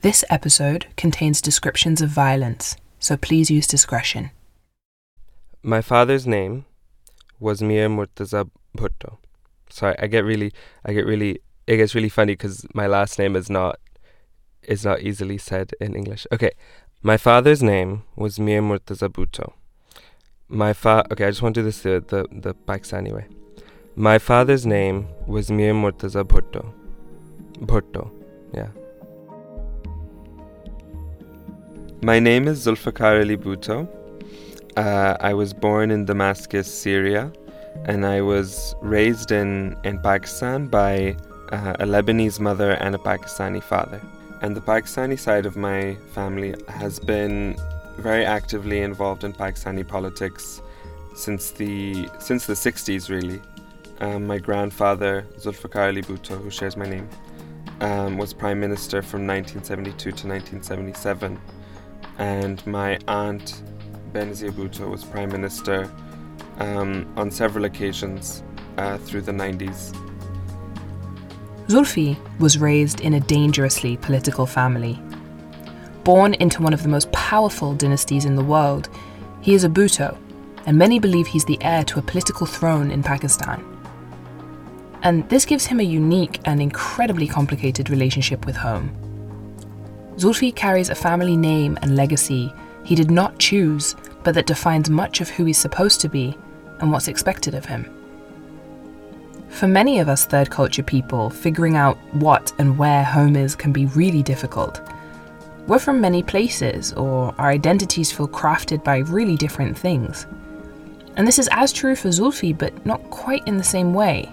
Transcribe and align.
This 0.00 0.24
episode 0.30 0.86
contains 0.96 1.42
descriptions 1.42 2.00
of 2.00 2.08
violence, 2.08 2.76
so 3.00 3.16
please 3.16 3.50
use 3.50 3.66
discretion. 3.66 4.30
My 5.60 5.82
father's 5.82 6.24
name 6.24 6.66
was 7.40 7.60
Mir 7.62 7.88
Murtaza 7.88 8.48
Bhutto. 8.76 9.18
Sorry, 9.68 9.96
I 9.98 10.06
get 10.06 10.24
really, 10.24 10.52
I 10.84 10.92
get 10.92 11.04
really, 11.04 11.40
it 11.66 11.78
gets 11.78 11.96
really 11.96 12.08
funny 12.08 12.34
because 12.34 12.64
my 12.74 12.86
last 12.86 13.18
name 13.18 13.34
is 13.34 13.50
not, 13.50 13.80
is 14.62 14.84
not 14.84 15.00
easily 15.00 15.36
said 15.36 15.72
in 15.80 15.96
English. 15.96 16.28
Okay, 16.30 16.52
my 17.02 17.16
father's 17.16 17.60
name 17.60 18.04
was 18.14 18.38
Mir 18.38 18.62
Murtaza 18.62 19.08
Bhutto. 19.08 19.52
My 20.48 20.74
fa, 20.74 21.04
okay, 21.10 21.24
I 21.24 21.30
just 21.30 21.42
want 21.42 21.56
to 21.56 21.62
do 21.62 21.64
this 21.64 21.82
the 21.82 22.04
the, 22.06 22.24
the 22.30 22.54
Pakistani 22.54 23.12
way. 23.12 23.26
My 23.96 24.20
father's 24.20 24.64
name 24.64 25.08
was 25.26 25.50
Mir 25.50 25.74
Murtaza 25.74 26.22
Bhutto. 26.22 26.72
Bhutto, 27.58 28.12
yeah. 28.54 28.68
My 32.00 32.20
name 32.20 32.46
is 32.46 32.64
Zulfikar 32.64 33.20
Ali 33.20 33.36
Bhutto. 33.36 33.88
Uh, 34.76 35.16
I 35.18 35.34
was 35.34 35.52
born 35.52 35.90
in 35.90 36.04
Damascus, 36.04 36.72
Syria, 36.72 37.32
and 37.86 38.06
I 38.06 38.20
was 38.20 38.76
raised 38.80 39.32
in, 39.32 39.76
in 39.82 39.98
Pakistan 39.98 40.68
by 40.68 41.16
uh, 41.50 41.74
a 41.80 41.86
Lebanese 41.86 42.38
mother 42.38 42.74
and 42.74 42.94
a 42.94 42.98
Pakistani 42.98 43.60
father. 43.60 44.00
And 44.42 44.54
the 44.54 44.60
Pakistani 44.60 45.18
side 45.18 45.44
of 45.44 45.56
my 45.56 45.96
family 46.14 46.54
has 46.68 47.00
been 47.00 47.56
very 47.96 48.24
actively 48.24 48.80
involved 48.80 49.24
in 49.24 49.32
Pakistani 49.32 49.86
politics 49.86 50.62
since 51.16 51.50
the 51.50 52.08
since 52.20 52.46
the 52.46 52.54
60s, 52.54 53.10
really. 53.10 53.42
Um, 54.00 54.24
my 54.24 54.38
grandfather, 54.38 55.26
Zulfikar 55.38 55.88
Ali 55.88 56.02
Bhutto, 56.02 56.40
who 56.40 56.48
shares 56.48 56.76
my 56.76 56.88
name, 56.88 57.08
um, 57.80 58.18
was 58.18 58.32
prime 58.32 58.60
minister 58.60 59.02
from 59.02 59.26
1972 59.26 59.98
to 59.98 60.28
1977, 60.28 61.40
and 62.18 62.64
my 62.66 62.98
aunt, 63.08 63.62
Benazir 64.12 64.50
Bhutto, 64.50 64.90
was 64.90 65.04
prime 65.04 65.30
minister 65.30 65.90
um, 66.58 67.10
on 67.16 67.30
several 67.30 67.64
occasions 67.64 68.42
uh, 68.76 68.98
through 68.98 69.22
the 69.22 69.32
90s. 69.32 69.96
Zulfi 71.68 72.16
was 72.40 72.58
raised 72.58 73.00
in 73.00 73.14
a 73.14 73.20
dangerously 73.20 73.96
political 73.98 74.46
family. 74.46 75.00
Born 76.02 76.34
into 76.34 76.62
one 76.62 76.72
of 76.72 76.82
the 76.82 76.88
most 76.88 77.10
powerful 77.12 77.74
dynasties 77.74 78.24
in 78.24 78.36
the 78.36 78.44
world, 78.44 78.88
he 79.40 79.54
is 79.54 79.64
a 79.64 79.68
Bhutto, 79.68 80.16
and 80.66 80.76
many 80.76 80.98
believe 80.98 81.26
he's 81.26 81.44
the 81.44 81.62
heir 81.62 81.84
to 81.84 81.98
a 81.98 82.02
political 82.02 82.46
throne 82.46 82.90
in 82.90 83.02
Pakistan. 83.02 83.64
And 85.02 85.28
this 85.28 85.44
gives 85.44 85.66
him 85.66 85.78
a 85.78 85.84
unique 85.84 86.40
and 86.44 86.60
incredibly 86.60 87.28
complicated 87.28 87.90
relationship 87.90 88.46
with 88.46 88.56
home. 88.56 89.07
Zulfi 90.18 90.54
carries 90.54 90.90
a 90.90 90.94
family 90.94 91.36
name 91.36 91.78
and 91.80 91.94
legacy 91.96 92.52
he 92.88 92.94
did 92.94 93.10
not 93.10 93.38
choose, 93.38 93.94
but 94.24 94.34
that 94.34 94.46
defines 94.46 94.88
much 94.88 95.20
of 95.20 95.28
who 95.28 95.44
he's 95.44 95.58
supposed 95.58 96.00
to 96.00 96.08
be 96.08 96.36
and 96.80 96.90
what's 96.90 97.06
expected 97.06 97.54
of 97.54 97.66
him. 97.66 97.84
For 99.50 99.68
many 99.68 99.98
of 99.98 100.08
us 100.08 100.24
third 100.24 100.50
culture 100.50 100.82
people, 100.82 101.28
figuring 101.28 101.76
out 101.76 101.98
what 102.14 102.52
and 102.58 102.78
where 102.78 103.04
home 103.04 103.36
is 103.36 103.54
can 103.54 103.72
be 103.72 103.86
really 103.86 104.22
difficult. 104.22 104.80
We're 105.66 105.78
from 105.78 106.00
many 106.00 106.22
places, 106.22 106.94
or 106.94 107.34
our 107.36 107.50
identities 107.50 108.10
feel 108.10 108.26
crafted 108.26 108.82
by 108.82 108.98
really 108.98 109.36
different 109.36 109.76
things. 109.76 110.26
And 111.16 111.28
this 111.28 111.38
is 111.38 111.48
as 111.52 111.72
true 111.72 111.94
for 111.94 112.08
Zulfi, 112.08 112.56
but 112.56 112.86
not 112.86 113.02
quite 113.10 113.46
in 113.46 113.58
the 113.58 113.64
same 113.64 113.92
way. 113.92 114.32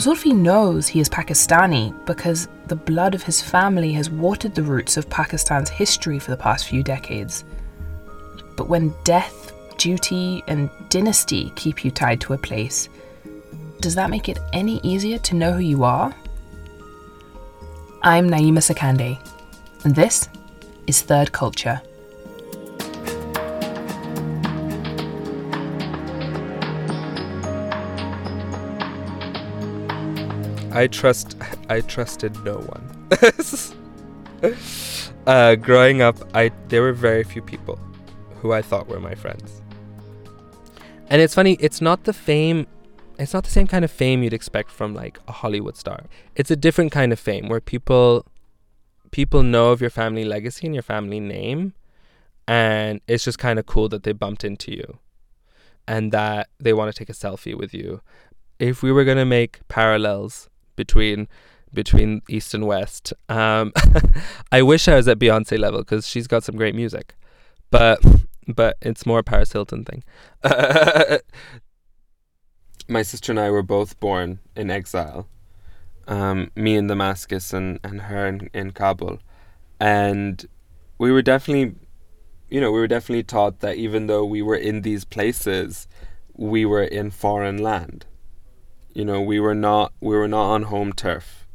Zulfi 0.00 0.34
knows 0.34 0.88
he 0.88 0.98
is 0.98 1.10
Pakistani 1.10 1.92
because 2.06 2.48
the 2.68 2.74
blood 2.74 3.14
of 3.14 3.22
his 3.22 3.42
family 3.42 3.92
has 3.92 4.08
watered 4.08 4.54
the 4.54 4.62
roots 4.62 4.96
of 4.96 5.10
Pakistan's 5.10 5.68
history 5.68 6.18
for 6.18 6.30
the 6.30 6.38
past 6.38 6.66
few 6.66 6.82
decades. 6.82 7.44
But 8.56 8.70
when 8.70 8.94
death, 9.04 9.52
duty, 9.76 10.42
and 10.46 10.70
dynasty 10.88 11.52
keep 11.54 11.84
you 11.84 11.90
tied 11.90 12.18
to 12.22 12.32
a 12.32 12.38
place, 12.38 12.88
does 13.80 13.94
that 13.94 14.08
make 14.08 14.30
it 14.30 14.38
any 14.54 14.80
easier 14.82 15.18
to 15.18 15.36
know 15.36 15.52
who 15.52 15.58
you 15.58 15.84
are? 15.84 16.14
I'm 18.00 18.30
Naima 18.30 18.60
Sakande, 18.60 19.18
and 19.84 19.94
this 19.94 20.30
is 20.86 21.02
Third 21.02 21.30
Culture. 21.32 21.82
I 30.72 30.86
trust. 30.86 31.36
I 31.68 31.80
trusted 31.80 32.36
no 32.44 32.54
one. 32.54 33.08
uh, 35.26 35.54
growing 35.56 36.02
up, 36.02 36.16
I 36.34 36.50
there 36.68 36.82
were 36.82 36.92
very 36.92 37.24
few 37.24 37.42
people 37.42 37.78
who 38.36 38.52
I 38.52 38.62
thought 38.62 38.88
were 38.88 39.00
my 39.00 39.14
friends. 39.14 39.62
And 41.08 41.20
it's 41.20 41.34
funny. 41.34 41.54
It's 41.60 41.80
not 41.80 42.04
the 42.04 42.12
fame. 42.12 42.66
It's 43.18 43.34
not 43.34 43.44
the 43.44 43.50
same 43.50 43.66
kind 43.66 43.84
of 43.84 43.90
fame 43.90 44.22
you'd 44.22 44.32
expect 44.32 44.70
from 44.70 44.94
like 44.94 45.18
a 45.28 45.32
Hollywood 45.32 45.76
star. 45.76 46.04
It's 46.36 46.50
a 46.50 46.56
different 46.56 46.92
kind 46.92 47.12
of 47.12 47.18
fame 47.18 47.48
where 47.48 47.60
people 47.60 48.24
people 49.10 49.42
know 49.42 49.72
of 49.72 49.80
your 49.80 49.90
family 49.90 50.24
legacy 50.24 50.66
and 50.66 50.74
your 50.74 50.82
family 50.82 51.20
name, 51.20 51.74
and 52.46 53.00
it's 53.08 53.24
just 53.24 53.38
kind 53.38 53.58
of 53.58 53.66
cool 53.66 53.88
that 53.88 54.04
they 54.04 54.12
bumped 54.12 54.44
into 54.44 54.70
you, 54.70 54.98
and 55.88 56.12
that 56.12 56.48
they 56.60 56.72
want 56.72 56.94
to 56.94 56.98
take 56.98 57.08
a 57.08 57.12
selfie 57.12 57.56
with 57.56 57.74
you. 57.74 58.00
If 58.60 58.82
we 58.82 58.92
were 58.92 59.04
gonna 59.04 59.26
make 59.26 59.66
parallels 59.68 60.48
between 60.76 61.28
between 61.72 62.22
east 62.28 62.52
and 62.54 62.66
west. 62.66 63.12
Um, 63.28 63.72
I 64.52 64.62
wish 64.62 64.88
I 64.88 64.96
was 64.96 65.06
at 65.08 65.18
Beyonce 65.18 65.58
level 65.58 65.80
because 65.80 66.08
she's 66.08 66.26
got 66.26 66.42
some 66.42 66.56
great 66.56 66.74
music, 66.74 67.14
but 67.70 68.00
but 68.48 68.76
it's 68.82 69.06
more 69.06 69.20
a 69.20 69.22
Paris 69.22 69.52
Hilton 69.52 69.84
thing. 69.84 70.02
My 72.88 73.02
sister 73.02 73.30
and 73.32 73.38
I 73.38 73.50
were 73.50 73.62
both 73.62 74.00
born 74.00 74.40
in 74.56 74.70
exile. 74.70 75.28
Um, 76.08 76.50
me 76.56 76.74
in 76.74 76.88
Damascus 76.88 77.52
and, 77.52 77.78
and 77.84 78.00
her 78.02 78.26
in, 78.26 78.50
in 78.52 78.72
Kabul. 78.72 79.20
And 79.78 80.44
we 80.98 81.12
were 81.12 81.22
definitely, 81.22 81.76
you 82.48 82.60
know, 82.60 82.72
we 82.72 82.80
were 82.80 82.88
definitely 82.88 83.22
taught 83.22 83.60
that 83.60 83.76
even 83.76 84.08
though 84.08 84.24
we 84.24 84.42
were 84.42 84.56
in 84.56 84.82
these 84.82 85.04
places, 85.04 85.86
we 86.34 86.64
were 86.64 86.82
in 86.82 87.10
foreign 87.10 87.58
land. 87.58 88.06
You 88.92 89.04
know, 89.04 89.20
we 89.20 89.38
were 89.38 89.54
not 89.54 89.92
we 90.00 90.16
were 90.16 90.26
not 90.26 90.50
on 90.50 90.62
home 90.64 90.92
turf. 90.92 91.46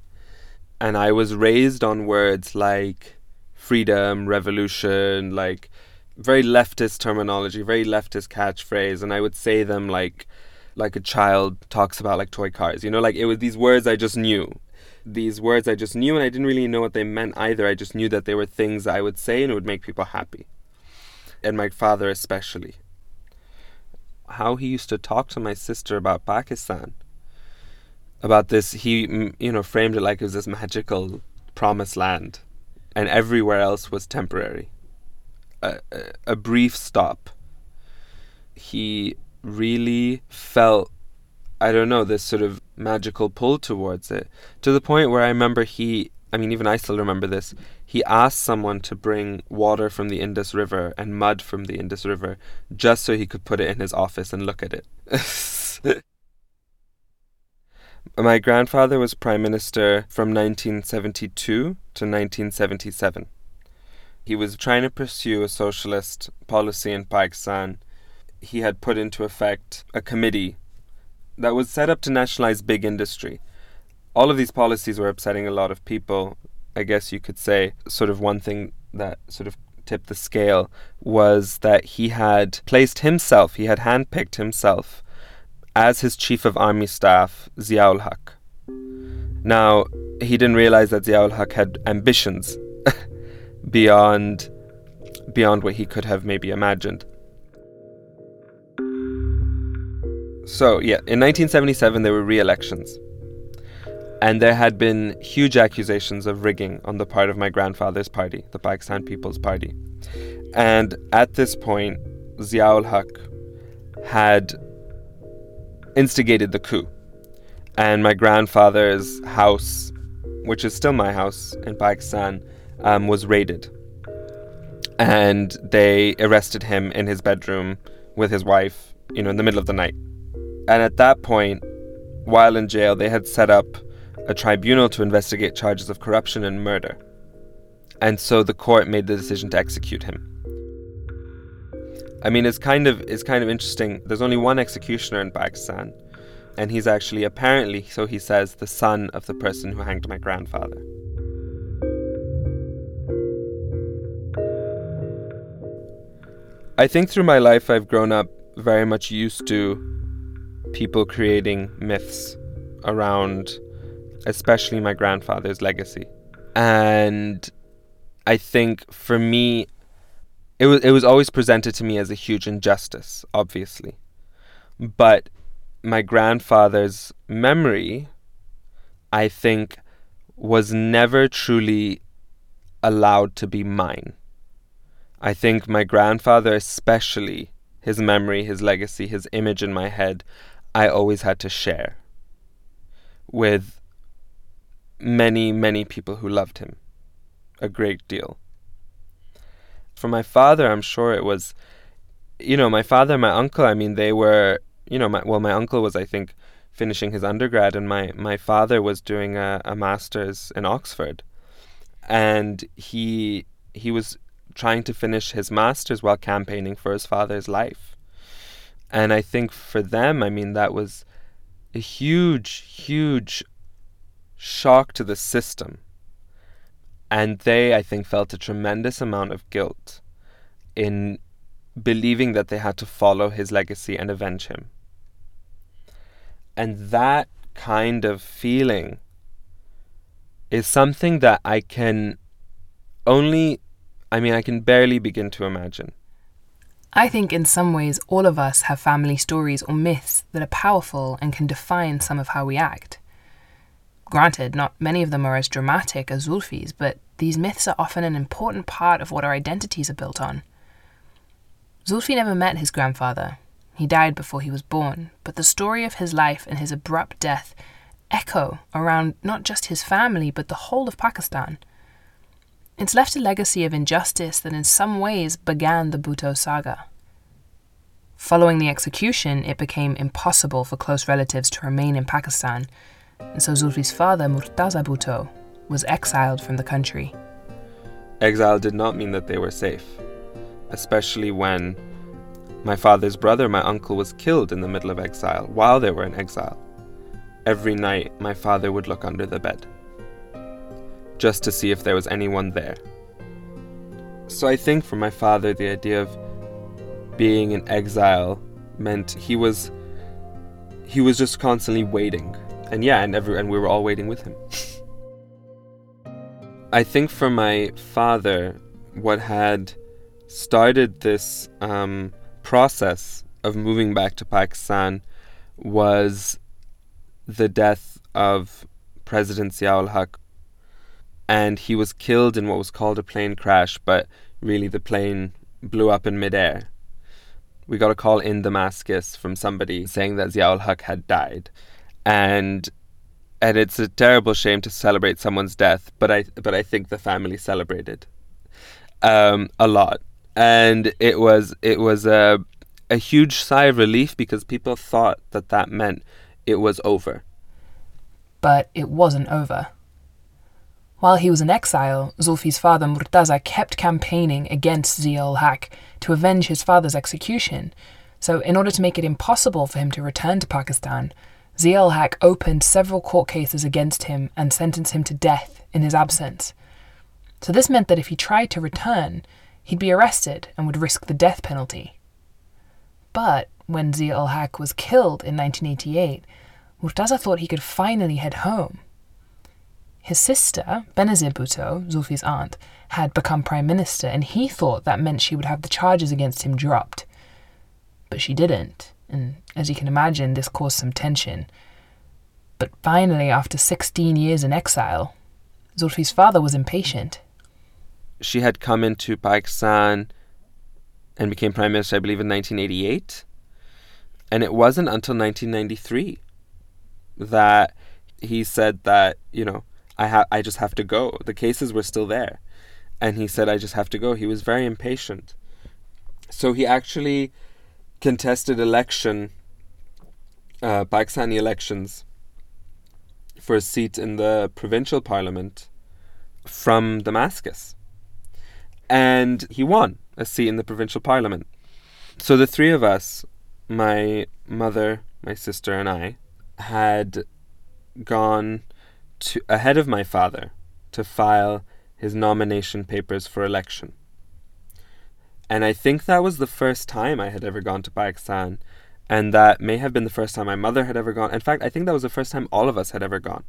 And 0.80 0.98
I 0.98 1.12
was 1.12 1.36
raised 1.36 1.84
on 1.84 2.06
words 2.06 2.56
like 2.56 3.18
freedom, 3.54 4.28
revolution, 4.28 5.36
like 5.36 5.70
very 6.18 6.44
leftist 6.44 7.00
terminology, 7.00 7.62
very 7.62 7.84
leftist 7.84 8.30
catchphrase, 8.30 9.04
and 9.04 9.14
I 9.14 9.20
would 9.20 9.36
say 9.36 9.64
them 9.64 9.90
like 9.90 10.28
like 10.76 10.96
a 10.96 11.02
child 11.02 11.58
talks 11.70 12.00
about 12.00 12.18
like 12.18 12.32
toy 12.32 12.52
cars. 12.52 12.86
You 12.86 12.92
know, 12.92 13.02
like 13.02 13.16
it 13.16 13.26
was 13.26 13.40
these 13.40 13.58
words 13.58 13.86
I 13.86 13.98
just 13.98 14.16
knew. 14.16 14.60
These 15.06 15.42
words 15.42 15.68
I 15.68 15.76
just 15.76 15.96
knew 15.96 16.16
and 16.16 16.24
I 16.24 16.30
didn't 16.30 16.48
really 16.48 16.68
know 16.68 16.82
what 16.82 16.94
they 16.94 17.04
meant 17.04 17.38
either. 17.38 17.68
I 17.68 17.76
just 17.76 17.96
knew 17.96 18.08
that 18.10 18.26
they 18.26 18.36
were 18.36 18.46
things 18.46 18.88
I 18.88 19.02
would 19.02 19.18
say 19.18 19.44
and 19.44 19.52
it 19.52 19.56
would 19.56 19.66
make 19.66 19.82
people 19.82 20.06
happy. 20.06 20.46
And 21.44 21.58
my 21.58 21.70
father 21.70 22.10
especially. 22.10 22.76
How 24.30 24.56
he 24.56 24.68
used 24.68 24.90
to 24.90 24.98
talk 24.98 25.28
to 25.30 25.40
my 25.40 25.54
sister 25.54 25.98
about 25.98 26.26
Pakistan 26.26 26.94
about 28.26 28.50
this 28.50 28.74
he 28.74 29.32
you 29.40 29.52
know 29.52 29.64
framed 29.64 29.96
it 29.96 30.02
like 30.02 30.20
it 30.20 30.26
was 30.26 30.34
this 30.34 30.48
magical 30.48 31.22
promised 31.54 31.96
land 31.96 32.40
and 32.96 33.10
everywhere 33.10 33.60
else 33.60 33.92
was 33.92 34.08
temporary. 34.08 34.70
A, 35.62 35.80
a, 35.92 36.02
a 36.28 36.36
brief 36.36 36.76
stop. 36.76 37.30
He 38.56 39.16
really 39.44 40.24
felt 40.28 40.90
i 41.62 41.72
don't 41.72 41.88
know 41.88 42.04
this 42.04 42.24
sort 42.24 42.42
of 42.42 42.60
magical 42.76 43.30
pull 43.30 43.60
towards 43.60 44.10
it 44.10 44.28
to 44.60 44.72
the 44.72 44.82
point 44.82 45.12
where 45.12 45.22
i 45.22 45.28
remember 45.28 45.64
he 45.64 46.10
i 46.34 46.38
mean 46.38 46.52
even 46.52 46.66
i 46.66 46.76
still 46.76 46.98
remember 46.98 47.28
this. 47.28 47.54
He 47.86 48.04
asked 48.06 48.40
someone 48.40 48.80
to 48.82 48.96
bring 48.96 49.44
water 49.48 49.92
from 49.92 50.10
the 50.10 50.20
indus 50.20 50.56
river 50.56 50.94
and 50.98 51.16
mud 51.16 51.44
from 51.44 51.66
the 51.66 51.78
indus 51.78 52.06
river 52.06 52.38
just 52.76 53.04
so 53.04 53.16
he 53.16 53.28
could 53.28 53.46
put 53.46 53.60
it 53.60 53.70
in 53.70 53.80
his 53.80 53.94
office 53.94 54.34
and 54.34 54.46
look 54.46 54.64
at 54.64 54.74
it 54.74 54.86
My 58.18 58.40
grandfather 58.40 58.98
was 58.98 59.14
prime 59.14 59.42
minister 59.42 60.06
from 60.08 60.30
1972 60.30 61.36
to 61.36 61.70
1977. 61.74 63.26
He 64.24 64.36
was 64.36 64.56
trying 64.56 64.84
to 64.84 64.90
pursue 64.90 65.44
a 65.44 65.50
socialist 65.50 66.30
policy 66.48 66.94
in 66.94 67.06
Pakistan. 67.06 67.78
He 68.40 68.62
had 68.62 68.80
put 68.80 68.98
into 68.98 69.26
effect 69.26 69.84
a 69.94 70.02
committee 70.02 70.56
that 71.38 71.56
was 71.56 71.70
set 71.70 71.90
up 71.90 72.00
to 72.02 72.10
nationalize 72.10 72.62
big 72.62 72.86
industry. 72.86 73.42
All 74.16 74.32
of 74.32 74.38
these 74.38 74.52
policies 74.52 74.98
were 74.98 75.10
upsetting 75.10 75.46
a 75.46 75.52
lot 75.52 75.70
of 75.70 75.84
people. 75.84 76.38
I 76.74 76.84
guess 76.84 77.12
you 77.12 77.20
could 77.20 77.38
say, 77.38 77.74
sort 77.88 78.10
of 78.10 78.22
one 78.22 78.40
thing 78.40 78.72
that 78.94 79.20
sort 79.28 79.48
of 79.48 79.58
tipped 79.86 80.08
the 80.08 80.16
scale 80.16 80.72
was 81.02 81.58
that 81.60 81.84
he 81.86 82.10
had 82.10 82.62
placed 82.66 83.00
himself, 83.00 83.56
he 83.56 83.66
had 83.66 83.80
handpicked 83.80 84.36
himself 84.36 85.04
as 85.76 86.02
his 86.02 86.16
chief 86.16 86.46
of 86.46 86.58
army 86.58 86.88
staff, 86.88 87.50
Ziaul 87.58 88.02
Haq. 88.02 88.34
Now, 89.44 89.86
he 90.22 90.38
didn't 90.38 90.56
realize 90.56 90.90
that 90.90 91.04
Ziaul 91.04 91.32
Haq 91.32 91.52
had 91.54 91.78
ambitions 91.86 92.58
beyond 93.70 94.50
beyond 95.34 95.64
what 95.64 95.74
he 95.74 95.86
could 95.86 96.06
have 96.06 96.24
maybe 96.24 96.50
imagined. 96.50 97.04
So, 100.46 100.80
yeah, 100.80 101.02
in 101.08 101.20
1977 101.20 102.04
there 102.04 102.14
were 102.14 102.24
re-elections. 102.24 102.98
And 104.22 104.42
there 104.42 104.56
had 104.56 104.78
been 104.78 105.20
huge 105.22 105.58
accusations 105.58 106.26
of 106.26 106.44
rigging 106.44 106.80
on 106.86 106.98
the 106.98 107.06
part 107.06 107.30
of 107.30 107.38
my 107.38 107.50
grandfather's 107.50 108.08
party, 108.08 108.46
the 108.52 108.60
Pakistan 108.60 109.04
People's 109.04 109.38
Party. 109.38 109.74
And 110.54 110.96
at 111.12 111.34
this 111.34 111.56
point, 111.56 112.00
Ziaul 112.38 112.86
Haq 112.86 113.08
had 114.06 114.54
instigated 115.96 116.52
the 116.52 116.60
coup. 116.60 116.88
And 117.78 118.04
my 118.04 118.14
grandfather's 118.14 119.24
house, 119.26 119.92
which 120.46 120.64
is 120.64 120.74
still 120.74 120.94
my 120.94 121.12
house 121.12 121.54
in 121.66 121.76
Pakistan, 121.76 122.44
um, 122.84 123.08
was 123.08 123.26
raided. 123.26 123.70
And 125.00 125.58
they 125.62 126.16
arrested 126.20 126.64
him 126.64 126.92
in 126.94 127.08
his 127.08 127.22
bedroom 127.22 127.78
with 128.16 128.32
his 128.32 128.46
wife, 128.46 128.94
you 129.14 129.24
know, 129.24 129.30
in 129.30 129.36
the 129.36 129.44
middle 129.44 129.60
of 129.60 129.66
the 129.66 129.74
night. 129.74 129.96
And 130.68 130.82
at 130.82 130.98
that 130.98 131.22
point, 131.22 131.64
while 132.24 132.56
in 132.56 132.68
jail, 132.68 132.96
they 132.96 133.10
had 133.10 133.28
set 133.28 133.50
up 133.50 133.66
a 134.28 134.34
tribunal 134.34 134.90
to 134.90 135.04
investigate 135.04 135.56
charges 135.56 135.90
of 135.90 136.00
corruption 136.00 136.44
and 136.44 136.64
murder. 136.64 136.98
And 138.02 138.20
so 138.20 138.42
the 138.42 138.54
court 138.54 138.88
made 138.88 139.08
the 139.08 139.16
decision 139.16 139.50
to 139.52 139.58
execute 139.58 140.04
him. 140.04 140.35
I 142.26 142.32
mean, 142.32 142.48
it's 142.48 142.58
kind 142.58 142.88
of 142.88 143.02
it's 143.02 143.22
kind 143.22 143.44
of 143.44 143.50
interesting. 143.52 144.02
There's 144.08 144.24
only 144.24 144.36
one 144.36 144.58
executioner 144.58 145.22
in 145.22 145.30
Pakistan, 145.30 145.94
and 146.58 146.72
he's 146.72 146.88
actually 146.88 147.24
apparently, 147.24 147.84
so 147.84 148.08
he 148.08 148.18
says, 148.18 148.56
the 148.56 148.66
son 148.66 149.12
of 149.14 149.28
the 149.28 149.36
person 149.36 149.72
who 149.72 149.84
hanged 149.84 150.08
my 150.10 150.18
grandfather. 150.18 150.82
I 156.80 156.88
think 156.88 157.12
through 157.12 157.26
my 157.26 157.38
life 157.38 157.70
I've 157.70 157.88
grown 157.88 158.12
up 158.12 158.28
very 158.58 158.88
much 158.88 159.12
used 159.12 159.46
to 159.48 159.62
people 160.74 161.06
creating 161.06 161.70
myths 161.78 162.36
around 162.86 163.52
especially 164.26 164.80
my 164.80 164.94
grandfather's 164.94 165.62
legacy. 165.62 166.06
And 166.56 167.48
I 168.26 168.38
think 168.38 168.92
for 168.92 169.20
me 169.20 169.68
it 170.60 170.68
was 170.68 170.82
it 170.82 170.92
was 170.92 171.04
always 171.04 171.30
presented 171.30 171.76
to 171.76 171.84
me 171.84 171.98
as 171.98 172.10
a 172.10 172.16
huge 172.16 172.48
injustice, 172.48 173.26
obviously. 173.34 173.96
But 174.80 175.30
my 175.84 176.02
grandfather's 176.02 177.14
memory 177.28 178.10
I 179.12 179.28
think 179.30 179.78
was 180.36 180.74
never 180.74 181.28
truly 181.28 182.02
allowed 182.84 183.36
to 183.38 183.48
be 183.48 183.64
mine. 183.64 184.14
I 185.22 185.34
think 185.34 185.68
my 185.68 185.84
grandfather 185.84 186.54
especially 186.54 187.52
his 187.82 188.00
memory, 188.00 188.44
his 188.44 188.62
legacy, 188.62 189.08
his 189.08 189.28
image 189.32 189.62
in 189.62 189.74
my 189.74 189.90
head 189.90 190.24
I 190.74 190.88
always 190.88 191.22
had 191.22 191.40
to 191.40 191.50
share 191.50 191.98
with 193.32 193.80
many, 195.00 195.52
many 195.52 195.86
people 195.86 196.18
who 196.18 196.28
loved 196.28 196.58
him 196.58 196.76
a 197.62 197.70
great 197.70 198.06
deal. 198.08 198.38
For 199.96 200.08
my 200.08 200.22
father, 200.22 200.72
I'm 200.72 200.82
sure 200.82 201.14
it 201.14 201.24
was, 201.24 201.54
you 202.40 202.58
know, 202.58 202.70
my 202.70 202.84
father 202.84 203.16
and 203.16 203.22
my 203.22 203.32
uncle, 203.32 203.66
I 203.66 203.74
mean, 203.74 203.96
they 203.96 204.12
were, 204.12 204.60
you 204.90 205.00
know, 205.00 205.10
my, 205.10 205.22
well, 205.26 205.40
my 205.40 205.52
uncle 205.52 205.82
was, 205.82 205.96
I 205.96 206.06
think, 206.06 206.36
finishing 206.72 207.12
his 207.12 207.24
undergrad, 207.24 207.76
and 207.76 207.88
my, 207.88 208.12
my 208.16 208.36
father 208.36 208.82
was 208.82 209.00
doing 209.00 209.38
a, 209.38 209.62
a 209.64 209.76
master's 209.76 210.52
in 210.56 210.66
Oxford. 210.66 211.24
And 212.08 212.64
he 212.76 213.46
he 213.74 213.92
was 213.92 214.18
trying 214.54 214.84
to 214.84 214.94
finish 214.94 215.32
his 215.32 215.52
master's 215.52 216.02
while 216.02 216.18
campaigning 216.18 216.76
for 216.76 216.94
his 216.94 217.06
father's 217.06 217.48
life. 217.48 217.96
And 218.90 219.12
I 219.12 219.22
think 219.22 219.52
for 219.52 219.82
them, 219.82 220.24
I 220.24 220.30
mean, 220.30 220.54
that 220.54 220.74
was 220.74 221.04
a 221.74 221.80
huge, 221.80 222.64
huge 222.68 223.44
shock 224.38 224.94
to 224.94 225.04
the 225.04 225.16
system. 225.16 225.80
And 227.10 227.40
they, 227.40 227.76
I 227.76 227.82
think, 227.82 228.06
felt 228.06 228.34
a 228.34 228.38
tremendous 228.38 229.02
amount 229.02 229.32
of 229.32 229.50
guilt 229.50 230.02
in 230.76 231.20
believing 231.82 232.34
that 232.34 232.48
they 232.48 232.58
had 232.58 232.78
to 232.78 232.86
follow 232.86 233.30
his 233.30 233.52
legacy 233.52 233.98
and 233.98 234.10
avenge 234.10 234.48
him. 234.48 234.70
And 236.58 236.90
that 236.90 237.28
kind 237.54 238.06
of 238.06 238.22
feeling 238.22 239.00
is 240.52 240.68
something 240.68 241.20
that 241.20 241.42
I 241.44 241.62
can 241.62 242.18
only, 243.06 243.60
I 244.12 244.20
mean, 244.20 244.34
I 244.34 244.42
can 244.42 244.62
barely 244.62 245.00
begin 245.00 245.30
to 245.32 245.46
imagine. 245.46 245.92
I 246.94 247.10
think 247.10 247.34
in 247.34 247.44
some 247.44 247.74
ways 247.74 248.00
all 248.08 248.26
of 248.26 248.40
us 248.40 248.64
have 248.64 248.80
family 248.80 249.18
stories 249.18 249.64
or 249.64 249.76
myths 249.76 250.24
that 250.32 250.42
are 250.42 250.48
powerful 250.48 251.18
and 251.22 251.34
can 251.34 251.46
define 251.46 252.00
some 252.00 252.20
of 252.20 252.30
how 252.30 252.46
we 252.46 252.56
act. 252.56 253.00
Granted, 254.06 254.56
not 254.56 254.74
many 254.80 255.02
of 255.04 255.12
them 255.12 255.26
are 255.26 255.36
as 255.36 255.48
dramatic 255.48 256.12
as 256.12 256.28
Zulfi's, 256.28 256.72
but 256.72 256.98
these 257.18 257.38
myths 257.38 257.68
are 257.68 257.76
often 257.80 258.04
an 258.04 258.16
important 258.16 258.66
part 258.66 259.02
of 259.02 259.12
what 259.12 259.24
our 259.24 259.34
identities 259.34 259.90
are 259.90 259.96
built 259.96 260.22
on. 260.22 260.44
Zulfi 261.86 262.16
never 262.16 262.36
met 262.36 262.58
his 262.58 262.72
grandfather. 262.72 263.40
He 263.76 263.88
died 263.88 264.16
before 264.16 264.42
he 264.42 264.52
was 264.52 264.62
born, 264.62 265.12
but 265.24 265.36
the 265.36 265.44
story 265.44 265.84
of 265.84 265.96
his 265.96 266.14
life 266.14 266.46
and 266.50 266.60
his 266.60 266.72
abrupt 266.72 267.20
death 267.20 267.54
echo 268.12 268.60
around 268.74 269.16
not 269.24 269.44
just 269.44 269.66
his 269.66 269.84
family, 269.84 270.32
but 270.32 270.48
the 270.48 270.56
whole 270.56 270.88
of 270.88 270.98
Pakistan. 270.98 271.58
It's 272.78 272.96
left 272.96 273.16
a 273.16 273.20
legacy 273.20 273.66
of 273.66 273.74
injustice 273.74 274.40
that 274.40 274.54
in 274.54 274.64
some 274.64 275.00
ways 275.00 275.36
began 275.36 275.92
the 275.92 275.98
Bhutto 275.98 276.38
saga. 276.38 276.86
Following 278.18 278.58
the 278.58 278.70
execution, 278.70 279.44
it 279.44 279.58
became 279.58 279.96
impossible 279.96 280.64
for 280.64 280.78
close 280.78 281.08
relatives 281.08 281.50
to 281.52 281.66
remain 281.66 281.96
in 281.96 282.06
Pakistan, 282.06 282.68
and 283.20 283.42
so 283.42 283.54
Zulfi's 283.54 283.92
father, 283.92 284.26
Murtaza 284.26 284.84
Bhutto, 284.84 285.30
was 285.70 285.84
exiled 285.86 286.42
from 286.42 286.58
the 286.58 286.64
country. 286.64 287.14
Exile 288.22 288.60
did 288.60 288.74
not 288.74 288.96
mean 288.96 289.12
that 289.12 289.28
they 289.28 289.38
were 289.38 289.52
safe, 289.52 289.86
especially 290.70 291.32
when 291.32 291.76
my 292.64 292.76
father's 292.76 293.16
brother, 293.16 293.50
my 293.50 293.62
uncle, 293.62 293.96
was 293.96 294.14
killed 294.14 294.52
in 294.52 294.62
the 294.62 294.68
middle 294.68 294.90
of 294.90 295.00
exile 295.00 295.48
while 295.54 295.80
they 295.80 295.92
were 295.92 296.04
in 296.04 296.16
exile. 296.16 296.58
Every 297.46 297.76
night, 297.76 298.20
my 298.20 298.34
father 298.34 298.72
would 298.72 298.88
look 298.88 299.06
under 299.06 299.26
the 299.26 299.40
bed 299.40 299.68
just 301.18 301.44
to 301.44 301.52
see 301.52 301.72
if 301.72 301.84
there 301.84 301.96
was 301.96 302.08
anyone 302.08 302.52
there. 302.52 302.76
So 304.28 304.48
I 304.48 304.56
think 304.56 304.84
for 304.84 304.96
my 304.96 305.10
father, 305.10 305.54
the 305.54 305.70
idea 305.70 306.02
of 306.02 307.18
being 307.18 307.52
in 307.52 307.68
exile 307.70 308.42
meant 308.78 309.12
he 309.12 309.36
was 309.36 309.72
he 310.86 311.02
was 311.02 311.18
just 311.18 311.40
constantly 311.40 311.84
waiting, 311.84 312.36
and 312.72 312.84
yeah, 312.84 313.04
and 313.04 313.16
every 313.16 313.40
and 313.40 313.50
we 313.50 313.60
were 313.60 313.68
all 313.68 313.84
waiting 313.84 314.08
with 314.08 314.22
him. 314.22 314.36
I 316.74 316.84
think 316.84 317.10
for 317.10 317.30
my 317.30 317.72
father, 317.76 318.60
what 318.94 319.20
had 319.20 319.74
started 320.28 321.02
this 321.02 321.48
um, 321.62 322.14
process 322.44 323.24
of 323.44 323.56
moving 323.56 323.94
back 323.94 324.16
to 324.16 324.26
Pakistan 324.26 325.02
was 325.58 326.40
the 327.28 327.48
death 327.48 328.00
of 328.14 328.66
President 329.06 329.54
Ziaul 329.54 329.90
Haq 329.90 330.20
and 331.28 331.58
he 331.58 331.76
was 331.76 331.94
killed 331.94 332.38
in 332.38 332.48
what 332.48 332.58
was 332.58 332.72
called 332.72 333.00
a 333.00 333.04
plane 333.04 333.36
crash, 333.36 333.78
but 333.80 334.08
really 334.42 334.68
the 334.68 334.80
plane 334.80 335.34
blew 335.64 335.90
up 335.90 336.06
in 336.06 336.20
midair. 336.20 336.70
We 337.68 337.78
got 337.78 337.92
a 337.92 337.96
call 337.96 338.20
in 338.20 338.44
Damascus 338.44 339.16
from 339.16 339.36
somebody 339.36 339.88
saying 339.88 340.18
that 340.18 340.30
Ziaul 340.30 340.62
Haq 340.62 340.84
had 340.84 341.08
died, 341.08 341.50
and 342.06 342.70
and 343.42 343.58
it's 343.58 343.80
a 343.80 343.88
terrible 343.88 344.34
shame 344.34 344.62
to 344.62 344.70
celebrate 344.70 345.20
someone's 345.20 345.56
death, 345.56 345.92
but 346.00 346.12
I 346.12 346.26
but 346.36 346.56
I 346.56 346.64
think 346.64 346.90
the 346.90 346.98
family 346.98 347.38
celebrated 347.38 348.06
um, 349.02 349.50
a 349.60 349.68
lot, 349.68 350.02
and 350.36 350.94
it 351.00 351.20
was 351.20 351.54
it 351.62 351.80
was 351.80 352.06
a 352.06 352.44
a 352.90 352.98
huge 352.98 353.38
sigh 353.38 353.66
of 353.66 353.78
relief 353.78 354.16
because 354.16 354.44
people 354.44 354.76
thought 354.76 355.20
that 355.32 355.50
that 355.50 355.70
meant 355.70 356.04
it 356.46 356.56
was 356.56 356.80
over. 356.84 357.24
But 358.42 358.70
it 358.76 358.90
wasn't 358.90 359.28
over. 359.30 359.68
While 361.00 361.18
he 361.18 361.30
was 361.30 361.42
in 361.42 361.50
exile, 361.50 362.14
Zulfi's 362.20 362.58
father 362.58 362.86
Murtaza 362.86 363.44
kept 363.44 363.76
campaigning 363.76 364.48
against 364.50 365.02
Ziaul 365.02 365.40
Haq 365.40 365.70
to 366.02 366.14
avenge 366.14 366.48
his 366.48 366.64
father's 366.64 366.96
execution. 366.96 367.74
So, 368.20 368.40
in 368.40 368.56
order 368.56 368.72
to 368.72 368.82
make 368.82 368.98
it 368.98 369.04
impossible 369.04 369.68
for 369.68 369.80
him 369.80 369.92
to 369.92 370.02
return 370.02 370.40
to 370.40 370.48
Pakistan, 370.48 371.12
Ziaul 371.58 371.94
Haq 371.94 372.18
opened 372.22 372.64
several 372.64 373.00
court 373.00 373.30
cases 373.30 373.64
against 373.64 374.04
him 374.04 374.30
and 374.36 374.52
sentenced 374.52 374.92
him 374.92 375.04
to 375.06 375.14
death 375.14 375.64
in 375.72 375.84
his 375.84 375.96
absence. 375.96 376.54
So, 377.42 377.52
this 377.54 377.70
meant 377.70 377.88
that 377.88 378.00
if 378.00 378.08
he 378.08 378.16
tried 378.16 378.50
to 378.52 378.62
return, 378.62 379.24
he'd 379.64 379.80
be 379.80 379.92
arrested 379.92 380.50
and 380.58 380.68
would 380.68 380.78
risk 380.78 381.06
the 381.06 381.14
death 381.14 381.42
penalty. 381.44 381.98
But 383.14 383.50
when 383.68 383.94
Ziaul 383.94 384.32
Haq 384.32 384.60
was 384.60 384.74
killed 384.74 385.24
in 385.24 385.38
1988, 385.38 386.26
Murtaza 386.84 387.20
thought 387.20 387.40
he 387.40 387.48
could 387.48 387.64
finally 387.64 388.18
head 388.18 388.36
home 388.46 388.80
His 390.02 390.20
sister, 390.20 390.86
Benazir 390.96 391.34
Bhutto, 391.34 391.90
Zulfi's 391.90 392.24
aunt, 392.24 392.58
had 392.90 393.14
become 393.14 393.44
prime 393.44 393.66
minister, 393.66 394.08
and 394.08 394.24
he 394.24 394.48
thought 394.48 394.84
that 394.84 395.00
meant 395.00 395.22
she 395.22 395.36
would 395.36 395.46
have 395.46 395.62
the 395.62 395.70
charges 395.70 396.12
against 396.12 396.44
him 396.44 396.56
dropped. 396.56 397.06
But 398.10 398.22
she 398.22 398.34
didn't, 398.34 398.92
and 399.10 399.36
as 399.56 399.70
you 399.70 399.76
can 399.76 399.88
imagine, 399.88 400.34
this 400.34 400.50
caused 400.50 400.78
some 400.78 400.92
tension. 400.92 401.48
But 402.58 402.72
finally, 402.82 403.30
after 403.30 403.58
16 403.58 404.16
years 404.16 404.44
in 404.44 404.54
exile, 404.54 405.14
Zulfi's 405.78 406.12
father 406.12 406.42
was 406.42 406.56
impatient. 406.56 407.22
She 408.22 408.42
had 408.42 408.60
come 408.60 408.84
into 408.84 409.18
Pakistan 409.18 410.10
and 411.18 411.30
became 411.30 411.54
prime 411.54 411.74
minister, 411.74 411.98
I 411.98 412.00
believe, 412.00 412.20
in 412.20 412.30
1988. 412.30 413.26
And 414.32 414.44
it 414.44 414.54
wasn't 414.54 414.90
until 414.90 415.16
1993 415.16 416.18
that 417.18 417.74
he 418.22 418.44
said 418.44 418.84
that, 418.84 419.18
you 419.32 419.46
know, 419.46 419.64
I 419.98 420.08
ha- 420.08 420.26
I 420.32 420.42
just 420.42 420.58
have 420.58 420.76
to 420.76 420.84
go. 420.84 421.18
The 421.26 421.34
cases 421.34 421.72
were 421.72 421.84
still 421.84 422.08
there. 422.08 422.40
And 423.00 423.18
he 423.18 423.28
said 423.28 423.48
I 423.48 423.58
just 423.58 423.74
have 423.74 423.90
to 423.92 424.00
go. 424.00 424.14
He 424.14 424.26
was 424.26 424.42
very 424.42 424.66
impatient. 424.66 425.36
So 426.30 426.54
he 426.54 426.66
actually 426.66 427.32
contested 428.02 428.60
election 428.60 429.32
uh, 430.62 430.86
Pakistani 430.86 431.38
elections 431.38 432.06
for 433.40 433.56
a 433.56 433.62
seat 433.62 433.98
in 433.98 434.16
the 434.16 434.52
provincial 434.56 435.02
parliament 435.02 435.68
from 436.46 437.02
Damascus. 437.02 437.76
And 438.90 439.46
he 439.50 439.64
won 439.64 439.98
a 440.18 440.26
seat 440.26 440.48
in 440.48 440.56
the 440.56 440.64
provincial 440.64 441.02
parliament. 441.02 441.48
So 442.18 442.38
the 442.38 442.48
three 442.48 442.72
of 442.72 442.84
us, 442.84 443.26
my 443.68 444.28
mother, 444.48 445.02
my 445.22 445.34
sister, 445.34 445.74
and 445.74 445.90
I, 445.90 446.18
had 446.58 447.24
gone 448.04 448.64
to 449.20 449.42
ahead 449.50 449.78
of 449.78 449.88
my 449.88 450.04
father 450.04 450.52
to 450.92 451.04
file 451.04 451.64
his 451.96 452.16
nomination 452.16 452.84
papers 452.86 453.28
for 453.28 453.44
election. 453.44 453.94
And 455.50 455.64
I 455.64 455.74
think 455.74 456.06
that 456.06 456.24
was 456.24 456.38
the 456.38 456.48
first 456.48 456.90
time 456.90 457.20
I 457.20 457.30
had 457.30 457.44
ever 457.44 457.62
gone 457.62 457.84
to 457.84 457.92
Pakistan, 457.92 458.60
and 459.08 459.34
that 459.34 459.62
may 459.62 459.78
have 459.78 459.94
been 459.94 460.04
the 460.04 460.10
first 460.10 460.36
time 460.36 460.48
my 460.48 460.56
mother 460.56 460.86
had 460.86 460.98
ever 460.98 461.14
gone. 461.14 461.34
In 461.34 461.40
fact, 461.40 461.62
I 461.64 461.70
think 461.70 461.86
that 461.86 461.94
was 461.94 462.02
the 462.02 462.10
first 462.10 462.32
time 462.32 462.48
all 462.52 462.68
of 462.68 462.78
us 462.78 462.92
had 462.92 463.04
ever 463.04 463.20
gone. 463.20 463.44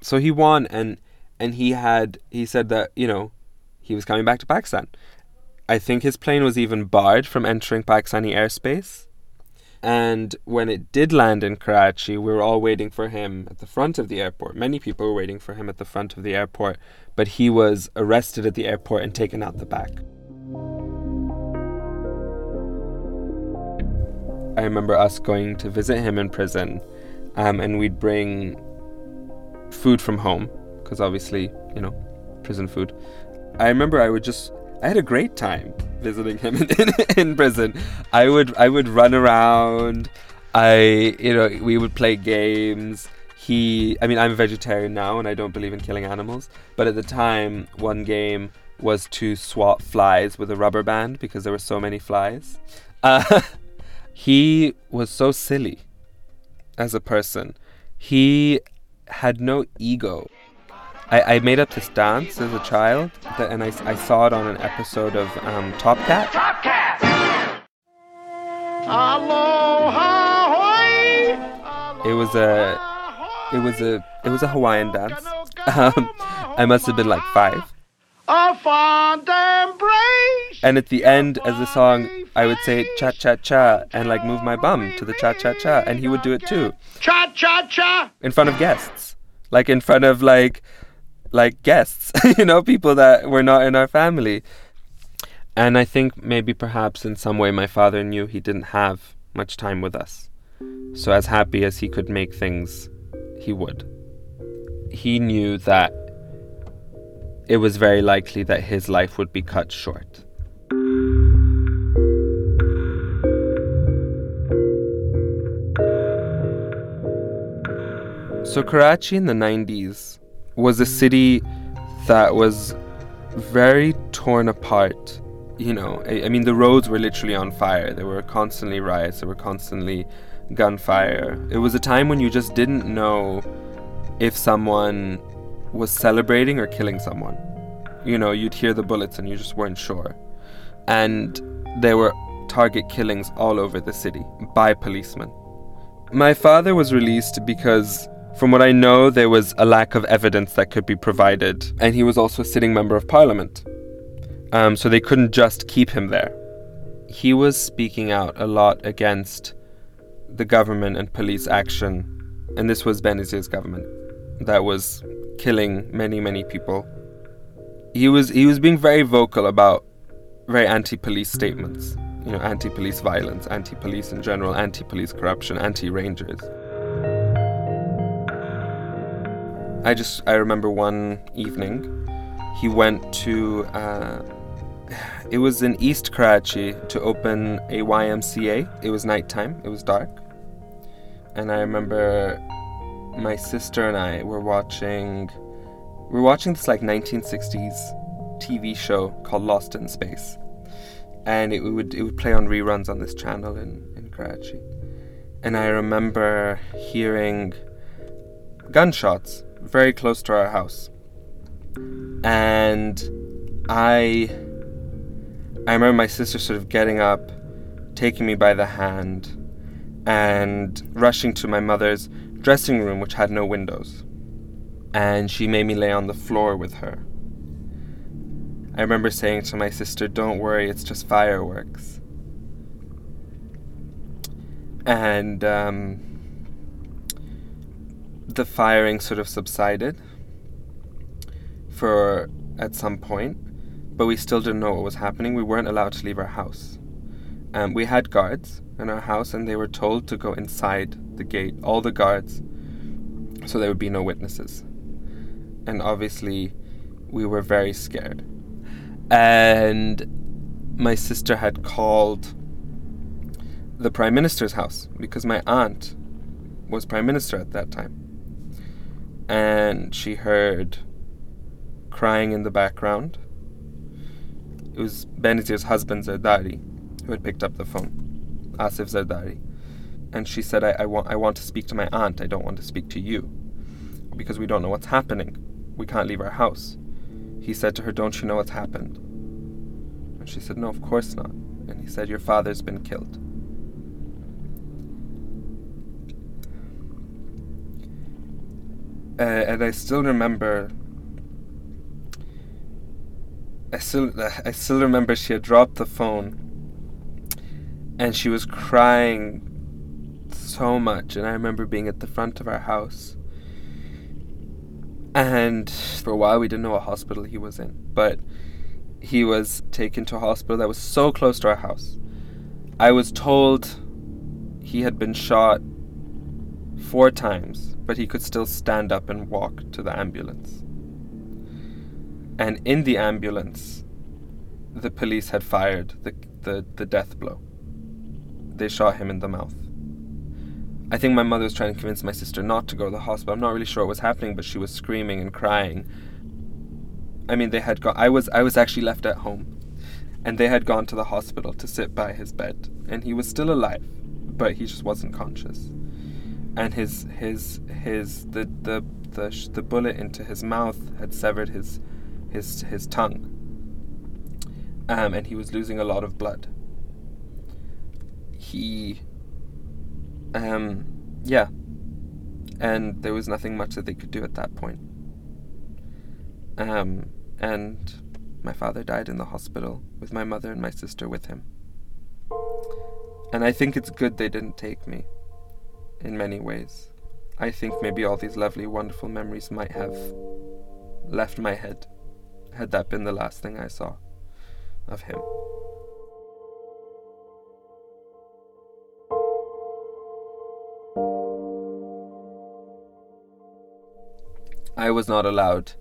So 0.00 0.18
he 0.18 0.30
won, 0.30 0.66
and 0.66 0.98
and 1.40 1.54
he 1.56 1.72
had 1.72 2.18
he 2.30 2.46
said 2.46 2.68
that 2.68 2.90
you 2.94 3.08
know 3.08 3.32
he 3.80 3.94
was 3.94 4.04
coming 4.04 4.24
back 4.24 4.38
to 4.40 4.46
Pakistan. 4.46 4.86
I 5.68 5.78
think 5.78 6.02
his 6.02 6.16
plane 6.16 6.44
was 6.44 6.56
even 6.56 6.84
barred 6.84 7.26
from 7.26 7.44
entering 7.44 7.82
Pakistani 7.82 8.32
airspace. 8.34 9.06
And 9.82 10.34
when 10.44 10.68
it 10.68 10.90
did 10.90 11.12
land 11.12 11.44
in 11.44 11.56
Karachi, 11.56 12.16
we 12.16 12.32
were 12.32 12.42
all 12.42 12.60
waiting 12.60 12.90
for 12.90 13.08
him 13.08 13.46
at 13.50 13.58
the 13.58 13.66
front 13.66 13.98
of 13.98 14.08
the 14.08 14.20
airport. 14.20 14.56
Many 14.56 14.78
people 14.78 15.06
were 15.06 15.14
waiting 15.14 15.38
for 15.38 15.54
him 15.54 15.68
at 15.68 15.78
the 15.78 15.84
front 15.84 16.16
of 16.16 16.22
the 16.22 16.34
airport, 16.34 16.78
but 17.14 17.28
he 17.28 17.50
was 17.50 17.90
arrested 17.94 18.46
at 18.46 18.54
the 18.54 18.66
airport 18.66 19.02
and 19.02 19.14
taken 19.14 19.42
out 19.42 19.58
the 19.58 19.66
back. 19.66 19.90
I 24.56 24.62
remember 24.62 24.96
us 24.96 25.18
going 25.18 25.56
to 25.56 25.70
visit 25.70 25.98
him 25.98 26.18
in 26.18 26.30
prison, 26.30 26.80
um, 27.36 27.60
and 27.60 27.78
we'd 27.78 27.98
bring 27.98 28.60
food 29.70 30.00
from 30.00 30.18
home, 30.18 30.50
because 30.82 31.00
obviously, 31.00 31.50
you 31.74 31.80
know, 31.80 31.92
prison 32.42 32.66
food. 32.66 32.94
I 33.58 33.68
remember 33.68 34.00
I 34.00 34.08
would 34.08 34.24
just 34.24 34.52
I 34.82 34.88
had 34.88 34.96
a 34.96 35.02
great 35.02 35.36
time 35.36 35.72
visiting 36.00 36.38
him 36.38 36.56
in, 36.62 36.70
in, 36.78 36.90
in, 37.16 37.36
prison. 37.36 37.74
I 38.12 38.28
would 38.28 38.54
I 38.56 38.68
would 38.68 38.88
run 38.88 39.14
around. 39.14 40.08
I 40.54 41.16
you 41.18 41.34
know 41.34 41.48
we 41.62 41.78
would 41.78 41.94
play 41.94 42.16
games. 42.16 43.08
He 43.36 43.96
I 44.00 44.06
mean 44.06 44.18
I'm 44.18 44.32
a 44.32 44.34
vegetarian 44.34 44.94
now 44.94 45.18
and 45.18 45.26
I 45.26 45.34
don't 45.34 45.52
believe 45.52 45.72
in 45.72 45.80
killing 45.80 46.04
animals. 46.04 46.48
But 46.76 46.86
at 46.86 46.94
the 46.94 47.02
time, 47.02 47.68
one 47.76 48.04
game 48.04 48.52
was 48.78 49.06
to 49.08 49.36
swat 49.36 49.82
flies 49.82 50.38
with 50.38 50.50
a 50.50 50.56
rubber 50.56 50.82
band 50.82 51.18
because 51.18 51.44
there 51.44 51.52
were 51.52 51.58
so 51.58 51.80
many 51.80 51.98
flies. 51.98 52.58
Uh, 53.02 53.40
he 54.16 54.72
was 54.90 55.10
so 55.10 55.30
silly 55.30 55.80
as 56.78 56.94
a 56.94 57.00
person. 57.00 57.54
He 57.98 58.60
had 59.08 59.42
no 59.42 59.66
ego. 59.78 60.30
I, 61.10 61.34
I 61.34 61.38
made 61.40 61.58
up 61.58 61.68
this 61.74 61.90
dance 61.90 62.40
as 62.40 62.50
a 62.54 62.58
child, 62.60 63.10
that, 63.36 63.52
and 63.52 63.62
I, 63.62 63.66
I 63.84 63.94
saw 63.94 64.26
it 64.26 64.32
on 64.32 64.46
an 64.46 64.56
episode 64.62 65.16
of 65.16 65.28
um, 65.44 65.70
Top 65.74 65.98
Cat. 65.98 66.32
Top 66.32 66.62
Cat! 66.62 66.96
It 72.06 72.14
was 72.14 72.34
a, 72.34 72.80
it 73.52 73.58
was 73.58 73.82
a, 73.82 74.04
it 74.24 74.30
was 74.30 74.42
a 74.42 74.48
Hawaiian 74.48 74.92
dance. 74.92 75.26
Um, 75.66 76.08
I 76.56 76.64
must 76.64 76.86
have 76.86 76.96
been 76.96 77.08
like 77.08 77.22
five. 77.34 77.62
A 78.28 78.54
fond 78.56 79.28
embrace. 79.28 80.60
And 80.62 80.78
at 80.78 80.88
the 80.88 81.04
end, 81.04 81.38
as 81.44 81.58
the 81.58 81.66
song, 81.66 82.08
I 82.36 82.44
would 82.44 82.58
say 82.58 82.86
cha 82.98 83.12
cha 83.12 83.36
cha 83.36 83.84
and 83.94 84.10
like 84.10 84.22
move 84.22 84.42
my 84.42 84.56
bum 84.56 84.92
to 84.98 85.06
the 85.06 85.14
cha 85.14 85.32
cha 85.32 85.54
cha, 85.54 85.78
and 85.86 85.98
he 85.98 86.06
would 86.06 86.20
do 86.20 86.34
it 86.34 86.46
too. 86.46 86.74
Cha 87.00 87.32
cha 87.34 87.66
cha. 87.66 88.10
In 88.20 88.30
front 88.30 88.50
of 88.50 88.58
guests, 88.58 89.16
like 89.50 89.70
in 89.70 89.80
front 89.80 90.04
of 90.04 90.20
like 90.20 90.60
like 91.32 91.62
guests, 91.62 92.12
you 92.38 92.44
know, 92.44 92.62
people 92.62 92.94
that 92.94 93.30
were 93.30 93.42
not 93.42 93.62
in 93.62 93.74
our 93.74 93.88
family. 93.88 94.42
And 95.56 95.78
I 95.78 95.86
think 95.86 96.22
maybe 96.22 96.52
perhaps 96.52 97.06
in 97.06 97.16
some 97.16 97.38
way 97.38 97.50
my 97.50 97.66
father 97.66 98.04
knew 98.04 98.26
he 98.26 98.40
didn't 98.40 98.74
have 98.80 99.14
much 99.32 99.56
time 99.56 99.80
with 99.80 99.96
us. 99.96 100.28
So, 100.94 101.12
as 101.12 101.24
happy 101.24 101.64
as 101.64 101.78
he 101.78 101.88
could 101.88 102.10
make 102.10 102.34
things, 102.34 102.90
he 103.40 103.54
would. 103.54 103.88
He 104.90 105.18
knew 105.18 105.56
that 105.58 105.94
it 107.48 107.56
was 107.56 107.78
very 107.78 108.02
likely 108.02 108.42
that 108.42 108.62
his 108.62 108.90
life 108.90 109.16
would 109.16 109.32
be 109.32 109.40
cut 109.40 109.72
short. 109.72 110.26
So, 118.56 118.62
Karachi 118.62 119.16
in 119.16 119.26
the 119.26 119.34
90s 119.34 120.18
was 120.54 120.80
a 120.80 120.86
city 120.86 121.42
that 122.06 122.34
was 122.34 122.74
very 123.34 123.92
torn 124.12 124.48
apart. 124.48 125.20
You 125.58 125.74
know, 125.74 126.02
I, 126.06 126.22
I, 126.22 126.28
mean, 126.30 126.44
the 126.44 126.54
roads 126.54 126.88
were 126.88 126.98
literally 126.98 127.34
on 127.34 127.52
fire. 127.52 127.92
There 127.92 128.06
were 128.06 128.22
constantly 128.22 128.80
riots, 128.80 129.20
there 129.20 129.28
were 129.28 129.34
constantly 129.34 130.06
gunfire. 130.54 131.46
It 131.50 131.58
was 131.58 131.74
a 131.74 131.78
time 131.78 132.08
when 132.08 132.18
you 132.18 132.30
just 132.30 132.54
didn't 132.54 132.86
know 132.86 133.42
if 134.20 134.34
someone 134.34 135.20
was 135.74 135.90
celebrating 135.90 136.58
or 136.58 136.66
killing 136.66 136.98
someone. 136.98 137.36
You 138.06 138.16
know, 138.16 138.30
you'd 138.30 138.54
hear 138.54 138.72
the 138.72 138.82
bullets 138.82 139.18
and 139.18 139.28
you 139.28 139.36
just 139.36 139.54
weren't 139.54 139.76
sure. 139.76 140.16
And 140.88 141.42
there 141.82 141.98
were 141.98 142.14
target 142.48 142.88
killings 142.88 143.30
all 143.36 143.60
over 143.60 143.82
the 143.82 143.92
city 143.92 144.24
by 144.54 144.72
policemen. 144.72 145.30
My 146.10 146.32
father 146.32 146.74
was 146.74 146.94
released 146.94 147.44
because 147.44 148.08
from 148.38 148.50
what 148.50 148.60
I 148.60 148.72
know, 148.72 149.08
there 149.08 149.30
was 149.30 149.54
a 149.56 149.64
lack 149.64 149.94
of 149.94 150.04
evidence 150.04 150.52
that 150.54 150.70
could 150.70 150.84
be 150.84 150.96
provided, 150.96 151.72
and 151.80 151.94
he 151.94 152.02
was 152.02 152.18
also 152.18 152.42
a 152.42 152.44
sitting 152.44 152.74
member 152.74 152.94
of 152.94 153.08
parliament. 153.08 153.64
Um, 154.52 154.76
so 154.76 154.88
they 154.88 155.00
couldn't 155.00 155.32
just 155.32 155.68
keep 155.68 155.90
him 155.90 156.08
there. 156.08 156.34
He 157.08 157.32
was 157.32 157.56
speaking 157.56 158.12
out 158.12 158.34
a 158.36 158.46
lot 158.46 158.84
against 158.84 159.54
the 160.28 160.44
government 160.44 160.96
and 160.96 161.12
police 161.12 161.46
action, 161.46 162.04
and 162.56 162.68
this 162.68 162.84
was 162.84 163.00
Benazir's 163.00 163.48
government 163.48 163.86
that 164.40 164.64
was 164.64 165.02
killing 165.38 165.88
many, 165.96 166.20
many 166.20 166.44
people. 166.44 166.86
He 167.94 168.08
was 168.08 168.28
he 168.28 168.44
was 168.44 168.58
being 168.58 168.76
very 168.76 169.02
vocal 169.02 169.46
about 169.46 169.84
very 170.46 170.66
anti-police 170.66 171.32
statements, 171.32 171.96
you 172.24 172.32
know, 172.32 172.38
anti-police 172.38 173.00
violence, 173.00 173.46
anti-police 173.46 174.12
in 174.12 174.22
general, 174.22 174.54
anti-police 174.54 175.12
corruption, 175.12 175.56
anti-rangers. 175.56 176.40
I 179.86 179.94
just 179.94 180.20
I 180.26 180.32
remember 180.32 180.68
one 180.68 181.20
evening 181.36 182.08
he 182.60 182.66
went 182.66 183.12
to 183.22 183.64
uh, 183.66 184.20
it 185.30 185.38
was 185.38 185.62
in 185.62 185.80
East 185.80 186.10
Karachi 186.10 186.74
to 186.88 187.00
open 187.02 187.60
a 187.68 187.82
YMCA. 187.82 188.82
It 188.82 188.90
was 188.90 189.04
nighttime. 189.04 189.62
It 189.62 189.68
was 189.68 189.84
dark, 189.84 190.10
and 191.36 191.52
I 191.52 191.60
remember 191.60 192.42
my 193.16 193.36
sister 193.36 193.86
and 193.86 193.96
I 193.96 194.24
were 194.24 194.40
watching 194.40 195.30
we 196.10 196.18
were 196.18 196.22
watching 196.22 196.54
this 196.54 196.66
like 196.66 196.80
1960s 196.80 198.40
TV 198.42 198.76
show 198.76 199.10
called 199.22 199.44
Lost 199.44 199.76
in 199.76 199.86
Space, 199.86 200.36
and 201.26 201.52
it 201.52 201.60
would 201.60 201.94
it 201.94 202.02
would 202.02 202.16
play 202.16 202.32
on 202.32 202.48
reruns 202.48 202.88
on 202.88 202.98
this 202.98 203.14
channel 203.14 203.56
in 203.56 203.88
in 203.96 204.10
Karachi, 204.10 204.58
and 205.44 205.56
I 205.56 205.66
remember 205.66 206.58
hearing 206.74 207.54
gunshots 208.72 209.44
very 209.66 209.92
close 209.92 210.22
to 210.22 210.32
our 210.32 210.48
house. 210.50 210.90
And 212.24 213.02
I 213.68 214.30
I 215.66 215.72
remember 215.74 215.92
my 215.92 216.06
sister 216.06 216.38
sort 216.38 216.56
of 216.56 216.68
getting 216.68 217.00
up, 217.00 217.30
taking 217.96 218.26
me 218.26 218.34
by 218.36 218.54
the 218.54 218.66
hand, 218.66 219.28
and 220.06 220.82
rushing 220.94 221.34
to 221.34 221.48
my 221.48 221.60
mother's 221.60 222.08
dressing 222.40 222.80
room, 222.80 223.00
which 223.00 223.14
had 223.14 223.30
no 223.30 223.44
windows. 223.44 224.04
and 224.94 225.30
she 225.30 225.46
made 225.46 225.64
me 225.64 225.74
lay 225.74 225.92
on 225.92 226.06
the 226.06 226.14
floor 226.14 226.56
with 226.56 226.74
her. 226.74 227.04
I 228.76 228.80
remember 228.80 229.10
saying 229.10 229.42
to 229.42 229.56
my 229.56 229.68
sister, 229.70 230.08
Don't 230.08 230.38
worry, 230.38 230.70
it's 230.70 230.84
just 230.84 231.06
fireworks. 231.06 232.00
And 234.86 235.44
um, 235.44 236.15
the 238.36 238.44
firing 238.44 239.00
sort 239.00 239.18
of 239.18 239.28
subsided 239.28 240.00
for 241.70 242.30
at 242.58 242.74
some 242.74 242.98
point, 242.98 243.36
but 243.96 244.06
we 244.06 244.16
still 244.16 244.40
didn't 244.40 244.60
know 244.60 244.74
what 244.74 244.84
was 244.84 244.94
happening. 244.94 245.34
We 245.34 245.42
weren't 245.42 245.68
allowed 245.68 245.92
to 245.94 246.04
leave 246.04 246.18
our 246.18 246.26
house. 246.26 246.78
Um, 247.54 247.74
we 247.74 247.86
had 247.86 248.10
guards 248.10 248.62
in 248.78 248.90
our 248.90 249.00
house, 249.00 249.34
and 249.34 249.48
they 249.48 249.56
were 249.56 249.68
told 249.68 250.06
to 250.08 250.16
go 250.16 250.32
inside 250.34 251.16
the 251.16 251.24
gate, 251.24 251.54
all 251.62 251.80
the 251.80 251.92
guards, 251.92 252.42
so 253.46 253.58
there 253.58 253.68
would 253.68 253.78
be 253.78 253.90
no 253.90 254.02
witnesses. 254.02 254.60
And 255.66 255.82
obviously, 255.82 256.52
we 257.08 257.26
were 257.26 257.42
very 257.42 257.72
scared. 257.72 258.24
And 259.10 260.74
my 260.76 260.94
sister 260.94 261.36
had 261.36 261.62
called 261.62 262.34
the 263.78 263.90
Prime 263.90 264.14
Minister's 264.14 264.52
house 264.52 264.88
because 264.98 265.24
my 265.24 265.42
aunt 265.46 265.94
was 266.68 266.84
Prime 266.84 267.06
Minister 267.06 267.38
at 267.38 267.52
that 267.52 267.70
time. 267.70 268.05
And 269.28 269.94
she 269.94 270.14
heard 270.14 270.78
crying 271.90 272.32
in 272.32 272.42
the 272.42 272.50
background. 272.50 273.18
It 274.74 274.78
was 274.78 275.06
Benazir's 275.06 275.64
husband, 275.64 276.04
Zardari, 276.04 276.60
who 277.04 277.12
had 277.12 277.24
picked 277.24 277.42
up 277.42 277.56
the 277.56 277.64
phone, 277.64 278.54
Asif 278.58 278.90
Zardari. 278.90 279.40
And 280.12 280.28
she 280.28 280.42
said, 280.42 280.62
I, 280.62 280.76
I, 280.78 280.86
want, 280.86 281.08
I 281.08 281.16
want 281.16 281.36
to 281.38 281.42
speak 281.42 281.66
to 281.68 281.74
my 281.74 281.88
aunt. 281.92 282.20
I 282.20 282.26
don't 282.26 282.44
want 282.44 282.58
to 282.58 282.62
speak 282.62 282.88
to 282.90 283.00
you 283.00 283.22
because 284.16 284.38
we 284.38 284.46
don't 284.46 284.62
know 284.62 284.68
what's 284.68 284.86
happening. 284.86 285.36
We 285.76 285.86
can't 285.86 286.08
leave 286.08 286.20
our 286.20 286.30
house. 286.30 286.76
He 287.40 287.54
said 287.54 287.76
to 287.76 287.82
her, 287.82 287.92
Don't 287.92 288.20
you 288.20 288.28
know 288.28 288.36
what's 288.36 288.50
happened? 288.50 288.96
And 290.18 290.28
she 290.28 290.40
said, 290.40 290.56
No, 290.56 290.68
of 290.68 290.80
course 290.82 291.14
not. 291.14 291.30
And 291.30 291.80
he 291.80 291.86
said, 291.86 292.08
Your 292.08 292.18
father's 292.18 292.62
been 292.62 292.82
killed. 292.82 293.18
Uh, 299.18 299.22
and 299.22 299.64
I 299.64 299.70
still 299.70 300.02
remember 300.02 300.70
I 303.72 303.78
still 303.78 304.12
I 304.44 304.50
still 304.52 304.80
remember 304.80 305.16
she 305.16 305.32
had 305.32 305.42
dropped 305.42 305.76
the 305.76 305.86
phone 305.86 307.28
and 307.98 308.14
she 308.14 308.28
was 308.28 308.44
crying 308.44 309.42
so 310.30 310.78
much. 310.78 311.16
And 311.16 311.26
I 311.26 311.30
remember 311.30 311.66
being 311.66 311.88
at 311.88 312.00
the 312.00 312.06
front 312.06 312.40
of 312.40 312.48
our 312.48 312.60
house. 312.60 313.16
And 315.14 315.70
for 315.70 316.12
a 316.12 316.16
while 316.16 316.38
we 316.38 316.48
didn't 316.48 316.62
know 316.62 316.72
what 316.72 316.82
hospital 316.82 317.24
he 317.24 317.38
was 317.38 317.58
in 317.58 317.86
but 317.94 318.20
he 319.00 319.24
was 319.24 319.62
taken 319.72 320.04
to 320.04 320.16
a 320.16 320.20
hospital 320.20 320.58
that 320.58 320.68
was 320.68 320.78
so 320.78 321.10
close 321.10 321.40
to 321.40 321.48
our 321.48 321.56
house. 321.56 321.98
I 322.78 322.92
was 322.92 323.10
told 323.10 323.80
he 324.60 324.82
had 324.82 324.98
been 324.98 325.14
shot 325.14 325.62
four 326.76 327.10
times 327.10 327.76
but 327.86 327.96
he 327.96 328.06
could 328.06 328.22
still 328.22 328.46
stand 328.46 328.92
up 328.92 329.08
and 329.08 329.28
walk 329.28 329.62
to 329.72 329.82
the 329.82 329.98
ambulance 329.98 330.62
and 332.38 332.60
in 332.66 332.84
the 332.84 332.98
ambulance, 332.98 333.84
the 334.74 334.90
police 334.90 335.30
had 335.30 335.42
fired 335.42 335.94
the, 336.02 336.14
the, 336.42 336.66
the 336.76 336.84
death 336.84 337.18
blow. 337.18 337.40
They 338.56 338.68
shot 338.68 338.96
him 338.96 339.08
in 339.08 339.20
the 339.20 339.28
mouth. 339.28 339.54
I 340.90 340.98
think 340.98 341.14
my 341.14 341.22
mother 341.22 341.44
was 341.44 341.54
trying 341.54 341.74
to 341.74 341.80
convince 341.80 342.04
my 342.04 342.12
sister 342.12 342.42
not 342.42 342.68
to 342.68 342.76
go 342.76 342.84
to 342.84 342.90
the 342.90 343.00
hospital. 343.00 343.34
I'm 343.34 343.40
not 343.40 343.54
really 343.54 343.64
sure 343.64 343.84
what 343.84 343.88
was 343.88 343.98
happening, 344.00 344.36
but 344.36 344.44
she 344.44 344.58
was 344.58 344.70
screaming 344.70 345.20
and 345.20 345.32
crying. 345.32 345.88
I 347.28 347.36
mean, 347.36 347.50
they 347.50 347.60
had 347.60 347.80
gone. 347.80 347.94
I 347.96 348.08
was 348.08 348.28
I 348.28 348.42
was 348.42 348.56
actually 348.56 348.84
left 348.84 349.04
at 349.04 349.16
home, 349.16 349.58
and 350.24 350.38
they 350.38 350.46
had 350.46 350.64
gone 350.64 350.86
to 350.86 350.94
the 350.94 351.04
hospital 351.04 351.52
to 351.54 351.66
sit 351.66 351.92
by 351.92 352.12
his 352.12 352.32
bed, 352.32 352.68
and 352.88 353.02
he 353.02 353.12
was 353.12 353.28
still 353.28 353.50
alive, 353.50 353.84
but 354.36 354.52
he 354.52 354.66
just 354.66 354.84
wasn't 354.84 355.12
conscious. 355.12 355.70
And 356.56 356.72
his 356.74 357.06
his 357.18 357.60
his 357.82 358.26
the 358.26 358.48
the 358.62 358.84
the 359.10 359.48
the 359.52 359.62
bullet 359.62 359.96
into 359.96 360.24
his 360.24 360.42
mouth 360.42 360.98
had 360.98 361.12
severed 361.12 361.50
his 361.50 361.80
his 362.30 362.62
his 362.62 362.86
tongue, 362.86 363.30
um, 364.88 365.14
and 365.14 365.26
he 365.26 365.34
was 365.34 365.52
losing 365.52 365.78
a 365.78 365.84
lot 365.84 366.02
of 366.02 366.16
blood. 366.16 366.46
He, 368.32 369.00
um, 370.34 370.86
yeah, 371.24 371.48
and 372.60 373.02
there 373.02 373.12
was 373.12 373.28
nothing 373.28 373.56
much 373.56 373.74
that 373.74 373.86
they 373.86 373.94
could 373.94 374.10
do 374.10 374.24
at 374.24 374.34
that 374.34 374.54
point. 374.54 374.80
Um, 376.58 377.10
and 377.38 377.92
my 378.42 378.52
father 378.52 378.82
died 378.82 379.08
in 379.08 379.18
the 379.18 379.26
hospital 379.26 379.82
with 379.98 380.12
my 380.12 380.24
mother 380.24 380.52
and 380.52 380.60
my 380.60 380.70
sister 380.70 381.08
with 381.08 381.26
him. 381.26 381.42
And 383.32 383.44
I 383.44 383.52
think 383.52 383.76
it's 383.76 383.90
good 383.90 384.16
they 384.16 384.28
didn't 384.28 384.56
take 384.56 384.86
me 384.86 385.04
in 386.00 386.16
many 386.16 386.40
ways. 386.40 386.90
I 387.38 387.50
think 387.50 387.74
maybe 387.82 388.04
all 388.04 388.16
these 388.16 388.36
lovely, 388.36 388.66
wonderful 388.66 389.08
memories 389.08 389.50
might 389.50 389.72
have 389.72 389.96
left 391.04 391.38
my 391.38 391.54
head 391.54 391.86
had 392.54 392.70
that 392.70 392.88
been 392.88 393.04
the 393.04 393.12
last 393.12 393.42
thing 393.42 393.58
I 393.58 393.68
saw 393.68 393.96
of 394.88 395.02
him. 395.02 395.18
I 404.78 404.90
was 404.90 405.08
not 405.08 405.26
allowed 405.26 405.72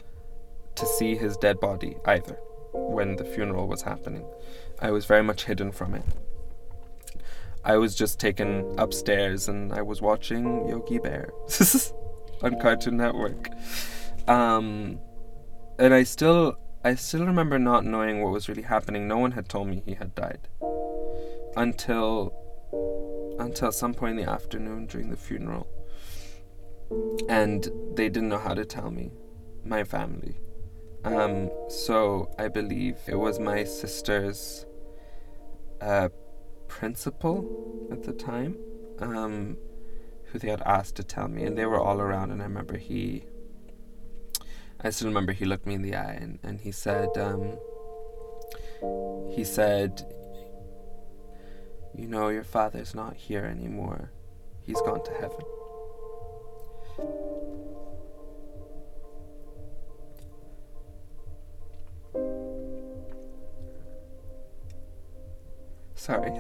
to 0.76 0.86
see 0.86 1.16
his 1.16 1.38
dead 1.38 1.60
body 1.60 1.98
either 2.06 2.38
when 2.74 3.16
the 3.16 3.26
funeral 3.26 3.68
was 3.68 3.82
happening. 3.82 4.26
I 4.80 4.92
was 4.92 5.06
very 5.06 5.24
much 5.24 5.46
hidden 5.46 5.72
from 5.72 5.96
it. 5.96 6.04
I 7.66 7.78
was 7.78 7.96
just 7.96 8.20
taken 8.20 8.76
upstairs 8.78 9.48
and 9.48 9.74
I 9.74 9.82
was 9.82 10.00
watching 10.02 10.70
Yogi 10.70 11.00
Bear 11.00 11.34
on 12.44 12.60
Cartoon 12.60 12.98
Network. 12.98 13.50
Um, 14.28 15.00
and 15.80 15.94
I 15.94 16.04
still 16.04 16.58
I 16.84 16.94
still 16.94 17.26
remember 17.26 17.58
not 17.58 17.84
knowing 17.84 18.22
what 18.22 18.32
was 18.32 18.48
really 18.48 18.62
happening. 18.62 19.08
No 19.08 19.18
one 19.18 19.32
had 19.32 19.50
told 19.50 19.68
me 19.68 19.82
he 19.84 19.96
had 19.96 20.14
died. 20.14 20.48
Until 21.58 22.34
until 23.40 23.72
some 23.72 23.96
point 23.96 24.20
in 24.20 24.26
the 24.26 24.32
afternoon 24.32 24.86
during 24.86 25.10
the 25.10 25.18
funeral. 25.18 25.68
And 27.28 27.68
they 27.96 28.10
didn't 28.10 28.30
know 28.30 28.38
how 28.38 28.54
to 28.54 28.64
tell 28.64 28.92
me, 28.92 29.12
my 29.64 29.84
family. 29.84 30.36
Um, 31.04 31.50
so 31.70 32.30
I 32.38 32.48
believe 32.48 32.98
it 33.08 33.16
was 33.16 33.40
my 33.40 33.64
sister's 33.64 34.68
uh, 35.82 36.10
principal 36.68 37.88
at 37.92 38.04
the 38.04 38.14
time, 38.14 38.58
um, 39.00 39.58
who 40.26 40.40
they 40.40 40.50
had 40.50 40.62
asked 40.62 40.96
to 40.96 41.04
tell 41.04 41.28
me, 41.28 41.44
and 41.44 41.58
they 41.58 41.66
were 41.66 41.80
all 41.80 42.00
around. 42.02 42.32
And 42.32 42.42
I 42.42 42.46
remember 42.46 42.78
he 42.78 43.26
I 44.86 44.92
still 44.92 45.08
remember 45.08 45.32
he 45.32 45.46
looked 45.46 45.66
me 45.66 45.74
in 45.74 45.82
the 45.82 45.96
eye 45.96 46.14
and, 46.22 46.38
and 46.44 46.60
he 46.62 46.72
said, 46.72 47.10
um, 47.18 47.58
he 49.34 49.44
said, 49.44 50.06
you 51.96 52.08
know, 52.08 52.28
your 52.30 52.44
father's 52.44 52.94
not 52.94 53.16
here 53.16 53.46
anymore. 53.46 54.12
He's 54.62 54.80
gone 54.82 55.04
to 55.04 55.12
heaven. 55.14 55.46
Sorry. 66.06 66.32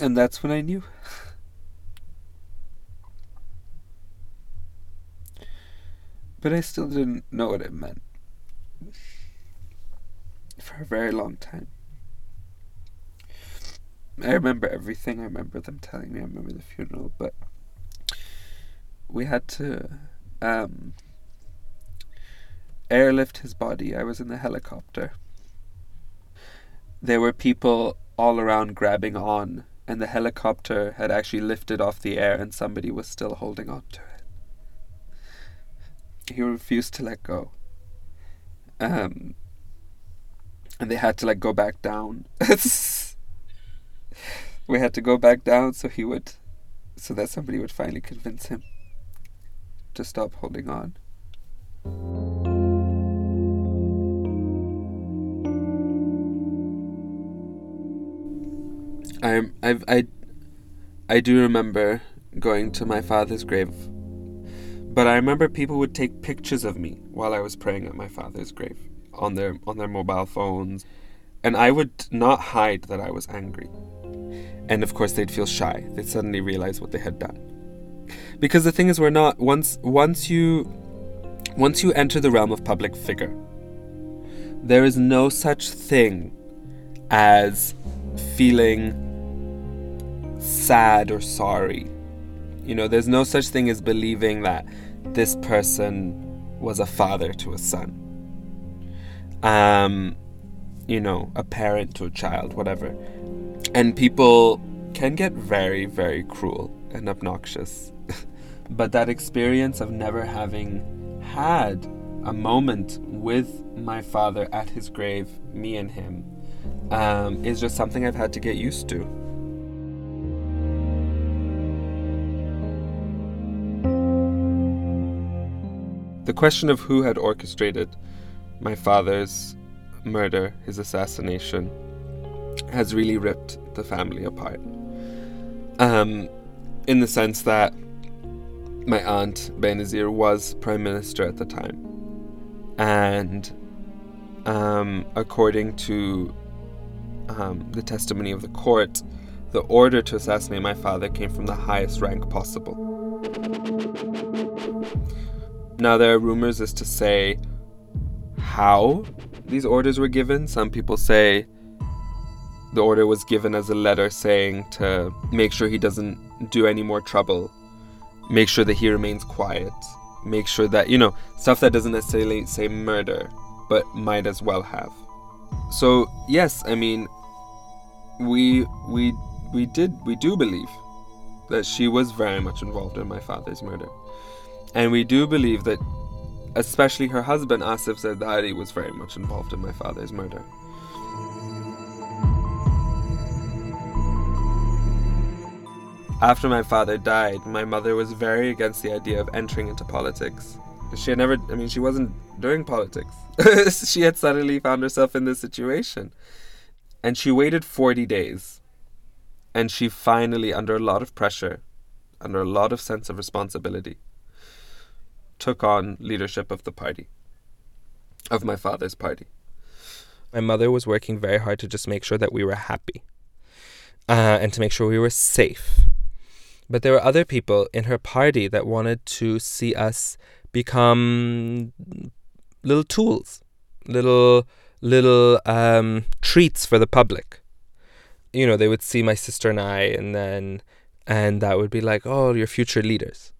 And 0.00 0.16
that's 0.16 0.44
when 0.44 0.52
I 0.52 0.60
knew. 0.60 0.84
but 6.40 6.52
I 6.52 6.60
still 6.60 6.86
didn't 6.86 7.24
know 7.32 7.48
what 7.48 7.62
it 7.62 7.72
meant. 7.72 8.00
For 10.76 10.82
a 10.82 10.86
very 10.86 11.12
long 11.12 11.36
time. 11.36 11.68
I 14.22 14.32
remember 14.32 14.68
everything. 14.68 15.20
I 15.20 15.24
remember 15.24 15.60
them 15.60 15.78
telling 15.78 16.12
me. 16.12 16.20
I 16.20 16.24
remember 16.24 16.52
the 16.52 16.62
funeral, 16.62 17.12
but 17.16 17.34
we 19.08 19.26
had 19.26 19.46
to 19.48 19.98
um, 20.42 20.94
airlift 22.90 23.38
his 23.38 23.54
body. 23.54 23.94
I 23.94 24.02
was 24.02 24.18
in 24.18 24.28
the 24.28 24.38
helicopter. 24.38 25.12
There 27.00 27.20
were 27.20 27.32
people 27.32 27.96
all 28.16 28.40
around 28.40 28.74
grabbing 28.74 29.16
on 29.16 29.64
and 29.86 30.00
the 30.00 30.06
helicopter 30.06 30.92
had 30.92 31.10
actually 31.10 31.42
lifted 31.42 31.80
off 31.80 32.00
the 32.00 32.18
air 32.18 32.34
and 32.34 32.54
somebody 32.54 32.90
was 32.90 33.06
still 33.06 33.36
holding 33.36 33.68
on 33.68 33.82
to 33.92 34.00
it. 34.00 34.22
He 36.34 36.42
refused 36.42 36.94
to 36.94 37.02
let 37.02 37.22
go. 37.22 37.50
Um, 38.80 39.34
and 40.84 40.90
they 40.90 40.96
had 40.96 41.16
to 41.16 41.24
like 41.24 41.40
go 41.40 41.54
back 41.54 41.80
down. 41.80 42.26
we 44.66 44.78
had 44.78 44.92
to 44.92 45.00
go 45.00 45.16
back 45.16 45.42
down 45.42 45.72
so 45.72 45.88
he 45.88 46.04
would, 46.04 46.34
so 46.94 47.14
that 47.14 47.30
somebody 47.30 47.58
would 47.58 47.70
finally 47.72 48.02
convince 48.02 48.48
him 48.48 48.62
to 49.94 50.04
stop 50.04 50.34
holding 50.34 50.68
on. 50.68 50.94
I 59.22 59.40
I 59.62 59.78
I 59.88 60.06
I 61.08 61.20
do 61.20 61.40
remember 61.40 62.02
going 62.38 62.72
to 62.72 62.84
my 62.84 63.00
father's 63.00 63.44
grave, 63.44 63.72
but 64.94 65.06
I 65.06 65.14
remember 65.14 65.48
people 65.48 65.78
would 65.78 65.94
take 65.94 66.20
pictures 66.20 66.62
of 66.62 66.76
me 66.76 67.00
while 67.10 67.32
I 67.32 67.40
was 67.40 67.56
praying 67.56 67.86
at 67.86 67.94
my 67.94 68.08
father's 68.08 68.52
grave 68.52 68.90
on 69.18 69.34
their 69.34 69.56
on 69.66 69.78
their 69.78 69.88
mobile 69.88 70.26
phones, 70.26 70.84
and 71.42 71.56
I 71.56 71.70
would 71.70 72.06
not 72.10 72.40
hide 72.40 72.84
that 72.84 73.00
I 73.00 73.10
was 73.10 73.28
angry. 73.28 73.68
And 74.68 74.82
of 74.82 74.94
course, 74.94 75.12
they'd 75.12 75.30
feel 75.30 75.46
shy. 75.46 75.84
They'd 75.90 76.08
suddenly 76.08 76.40
realize 76.40 76.80
what 76.80 76.90
they 76.90 76.98
had 76.98 77.18
done. 77.18 77.38
Because 78.40 78.64
the 78.64 78.72
thing 78.72 78.88
is, 78.88 78.98
we're 78.98 79.10
not 79.10 79.38
once 79.38 79.78
once 79.82 80.30
you 80.30 80.64
once 81.56 81.82
you 81.82 81.92
enter 81.92 82.20
the 82.20 82.30
realm 82.30 82.50
of 82.52 82.64
public 82.64 82.96
figure, 82.96 83.34
there 84.62 84.84
is 84.84 84.96
no 84.96 85.28
such 85.28 85.68
thing 85.70 86.32
as 87.10 87.74
feeling 88.36 89.00
sad 90.40 91.10
or 91.10 91.20
sorry. 91.20 91.88
You 92.64 92.74
know, 92.74 92.88
there's 92.88 93.08
no 93.08 93.24
such 93.24 93.48
thing 93.48 93.68
as 93.68 93.80
believing 93.80 94.42
that 94.42 94.66
this 95.04 95.36
person 95.36 96.20
was 96.60 96.80
a 96.80 96.86
father 96.86 97.32
to 97.34 97.52
a 97.52 97.58
son. 97.58 98.03
Um, 99.44 100.16
you 100.86 101.00
know, 101.00 101.30
a 101.36 101.44
parent 101.44 101.94
to 101.96 102.06
a 102.06 102.10
child, 102.10 102.54
whatever. 102.54 102.96
And 103.74 103.94
people 103.94 104.60
can 104.94 105.14
get 105.14 105.32
very, 105.32 105.84
very 105.84 106.22
cruel 106.24 106.74
and 106.92 107.08
obnoxious. 107.08 107.92
but 108.70 108.92
that 108.92 109.10
experience 109.10 109.82
of 109.82 109.90
never 109.90 110.24
having 110.24 111.20
had 111.20 111.84
a 112.24 112.32
moment 112.32 112.98
with 113.02 113.62
my 113.76 114.00
father 114.00 114.48
at 114.50 114.70
his 114.70 114.88
grave, 114.88 115.28
me 115.52 115.76
and 115.76 115.90
him, 115.90 116.24
um, 116.90 117.44
is 117.44 117.60
just 117.60 117.76
something 117.76 118.06
I've 118.06 118.14
had 118.14 118.32
to 118.32 118.40
get 118.40 118.56
used 118.56 118.88
to. 118.88 119.00
The 126.24 126.32
question 126.32 126.70
of 126.70 126.80
who 126.80 127.02
had 127.02 127.18
orchestrated 127.18 127.94
my 128.64 128.74
father's 128.74 129.56
murder, 130.04 130.54
his 130.64 130.78
assassination, 130.78 131.70
has 132.72 132.94
really 132.94 133.18
ripped 133.18 133.58
the 133.74 133.84
family 133.84 134.24
apart. 134.24 134.60
Um, 135.78 136.28
in 136.86 137.00
the 137.00 137.06
sense 137.06 137.42
that 137.42 137.74
my 138.86 139.02
aunt 139.04 139.50
Benazir 139.60 140.10
was 140.10 140.54
prime 140.54 140.82
minister 140.82 141.26
at 141.26 141.36
the 141.36 141.44
time, 141.44 142.74
and 142.78 143.52
um, 144.46 145.06
according 145.14 145.76
to 145.76 146.34
um, 147.28 147.66
the 147.72 147.82
testimony 147.82 148.30
of 148.30 148.40
the 148.42 148.48
court, 148.48 149.02
the 149.52 149.60
order 149.60 150.02
to 150.02 150.16
assassinate 150.16 150.62
my 150.62 150.74
father 150.74 151.08
came 151.08 151.30
from 151.30 151.46
the 151.46 151.54
highest 151.54 152.00
rank 152.00 152.28
possible. 152.30 152.74
Now, 155.78 155.98
there 155.98 156.14
are 156.14 156.18
rumors 156.18 156.60
as 156.60 156.72
to 156.74 156.84
say 156.84 157.38
how 158.54 159.04
these 159.46 159.66
orders 159.66 159.98
were 159.98 160.06
given. 160.06 160.46
Some 160.46 160.70
people 160.70 160.96
say 160.96 161.44
the 162.72 162.80
order 162.80 163.04
was 163.04 163.24
given 163.24 163.52
as 163.52 163.68
a 163.68 163.74
letter 163.74 164.08
saying 164.10 164.64
to 164.78 165.12
make 165.32 165.52
sure 165.52 165.68
he 165.68 165.76
doesn't 165.76 166.16
do 166.50 166.68
any 166.68 166.82
more 166.82 167.00
trouble, 167.00 167.50
make 168.30 168.48
sure 168.48 168.64
that 168.64 168.74
he 168.74 168.88
remains 168.88 169.24
quiet, 169.24 169.72
make 170.24 170.46
sure 170.46 170.68
that, 170.68 170.88
you 170.88 170.98
know, 170.98 171.16
stuff 171.36 171.58
that 171.60 171.72
doesn't 171.72 171.90
necessarily 171.90 172.46
say 172.46 172.68
murder, 172.68 173.28
but 173.68 173.84
might 173.92 174.24
as 174.24 174.40
well 174.40 174.62
have. 174.62 174.92
So, 175.72 176.06
yes, 176.28 176.62
I 176.64 176.76
mean, 176.76 177.08
we 178.20 178.66
we 178.88 179.12
we 179.52 179.66
did 179.66 179.92
we 180.06 180.14
do 180.14 180.36
believe 180.36 180.70
that 181.48 181.66
she 181.66 181.88
was 181.88 182.12
very 182.12 182.40
much 182.40 182.62
involved 182.62 182.98
in 182.98 183.08
my 183.08 183.18
father's 183.18 183.64
murder. 183.64 183.88
And 184.76 184.92
we 184.92 185.02
do 185.02 185.26
believe 185.26 185.64
that, 185.64 185.78
especially 186.56 187.08
her 187.08 187.22
husband 187.22 187.62
Asif 187.62 188.00
Zardari, 188.00 188.54
was 188.54 188.70
very 188.70 188.92
much 188.92 189.16
involved 189.16 189.52
in 189.52 189.60
my 189.60 189.72
father's 189.72 190.12
murder. 190.12 190.42
After 196.22 196.48
my 196.48 196.62
father 196.62 196.96
died, 196.96 197.44
my 197.44 197.64
mother 197.64 197.96
was 197.96 198.12
very 198.12 198.50
against 198.50 198.82
the 198.82 198.92
idea 198.92 199.20
of 199.20 199.28
entering 199.34 199.68
into 199.68 199.84
politics. 199.84 200.56
She 200.96 201.10
had 201.10 201.18
never, 201.18 201.36
I 201.50 201.54
mean, 201.54 201.68
she 201.68 201.80
wasn't 201.80 202.12
doing 202.40 202.64
politics. 202.64 203.12
she 203.90 204.02
had 204.02 204.16
suddenly 204.16 204.60
found 204.60 204.82
herself 204.82 205.14
in 205.16 205.24
this 205.24 205.40
situation. 205.40 206.14
And 207.02 207.18
she 207.18 207.30
waited 207.30 207.64
40 207.64 208.06
days. 208.06 208.60
And 209.54 209.70
she 209.70 209.88
finally, 209.88 210.52
under 210.52 210.76
a 210.76 210.80
lot 210.80 211.02
of 211.02 211.14
pressure, 211.14 211.60
under 212.20 212.40
a 212.40 212.48
lot 212.48 212.72
of 212.72 212.80
sense 212.80 213.10
of 213.10 213.18
responsibility, 213.18 213.98
took 215.38 215.62
on 215.64 215.96
leadership 216.00 216.50
of 216.50 216.64
the 216.64 216.72
party, 216.72 217.08
of 218.30 218.44
my 218.44 218.56
father's 218.56 218.94
party. 218.94 219.26
My 220.32 220.40
mother 220.40 220.70
was 220.70 220.86
working 220.86 221.20
very 221.20 221.38
hard 221.38 221.58
to 221.60 221.68
just 221.68 221.86
make 221.86 222.02
sure 222.04 222.18
that 222.18 222.32
we 222.32 222.42
were 222.42 222.56
happy 222.56 223.02
uh, 224.08 224.38
and 224.40 224.52
to 224.52 224.60
make 224.60 224.72
sure 224.72 224.88
we 224.88 224.98
were 224.98 225.10
safe. 225.10 225.80
But 226.68 226.82
there 226.82 226.92
were 226.92 227.04
other 227.04 227.24
people 227.24 227.68
in 227.72 227.84
her 227.84 227.98
party 227.98 228.48
that 228.48 228.66
wanted 228.66 229.04
to 229.06 229.38
see 229.38 229.74
us 229.74 230.16
become 230.50 231.72
little 232.62 232.84
tools, 232.84 233.42
little 233.86 234.46
little 234.80 235.40
um, 235.46 236.04
treats 236.20 236.66
for 236.66 236.78
the 236.78 236.86
public. 236.86 237.40
You 238.32 238.46
know, 238.46 238.56
they 238.56 238.68
would 238.68 238.82
see 238.82 239.02
my 239.02 239.14
sister 239.14 239.50
and 239.50 239.60
I, 239.60 239.80
and 239.82 240.14
then 240.14 240.62
and 241.06 241.40
that 241.42 241.58
would 241.58 241.70
be 241.70 241.80
like, 241.80 242.06
oh, 242.06 242.32
your 242.32 242.46
future 242.46 242.82
leaders. 242.82 243.32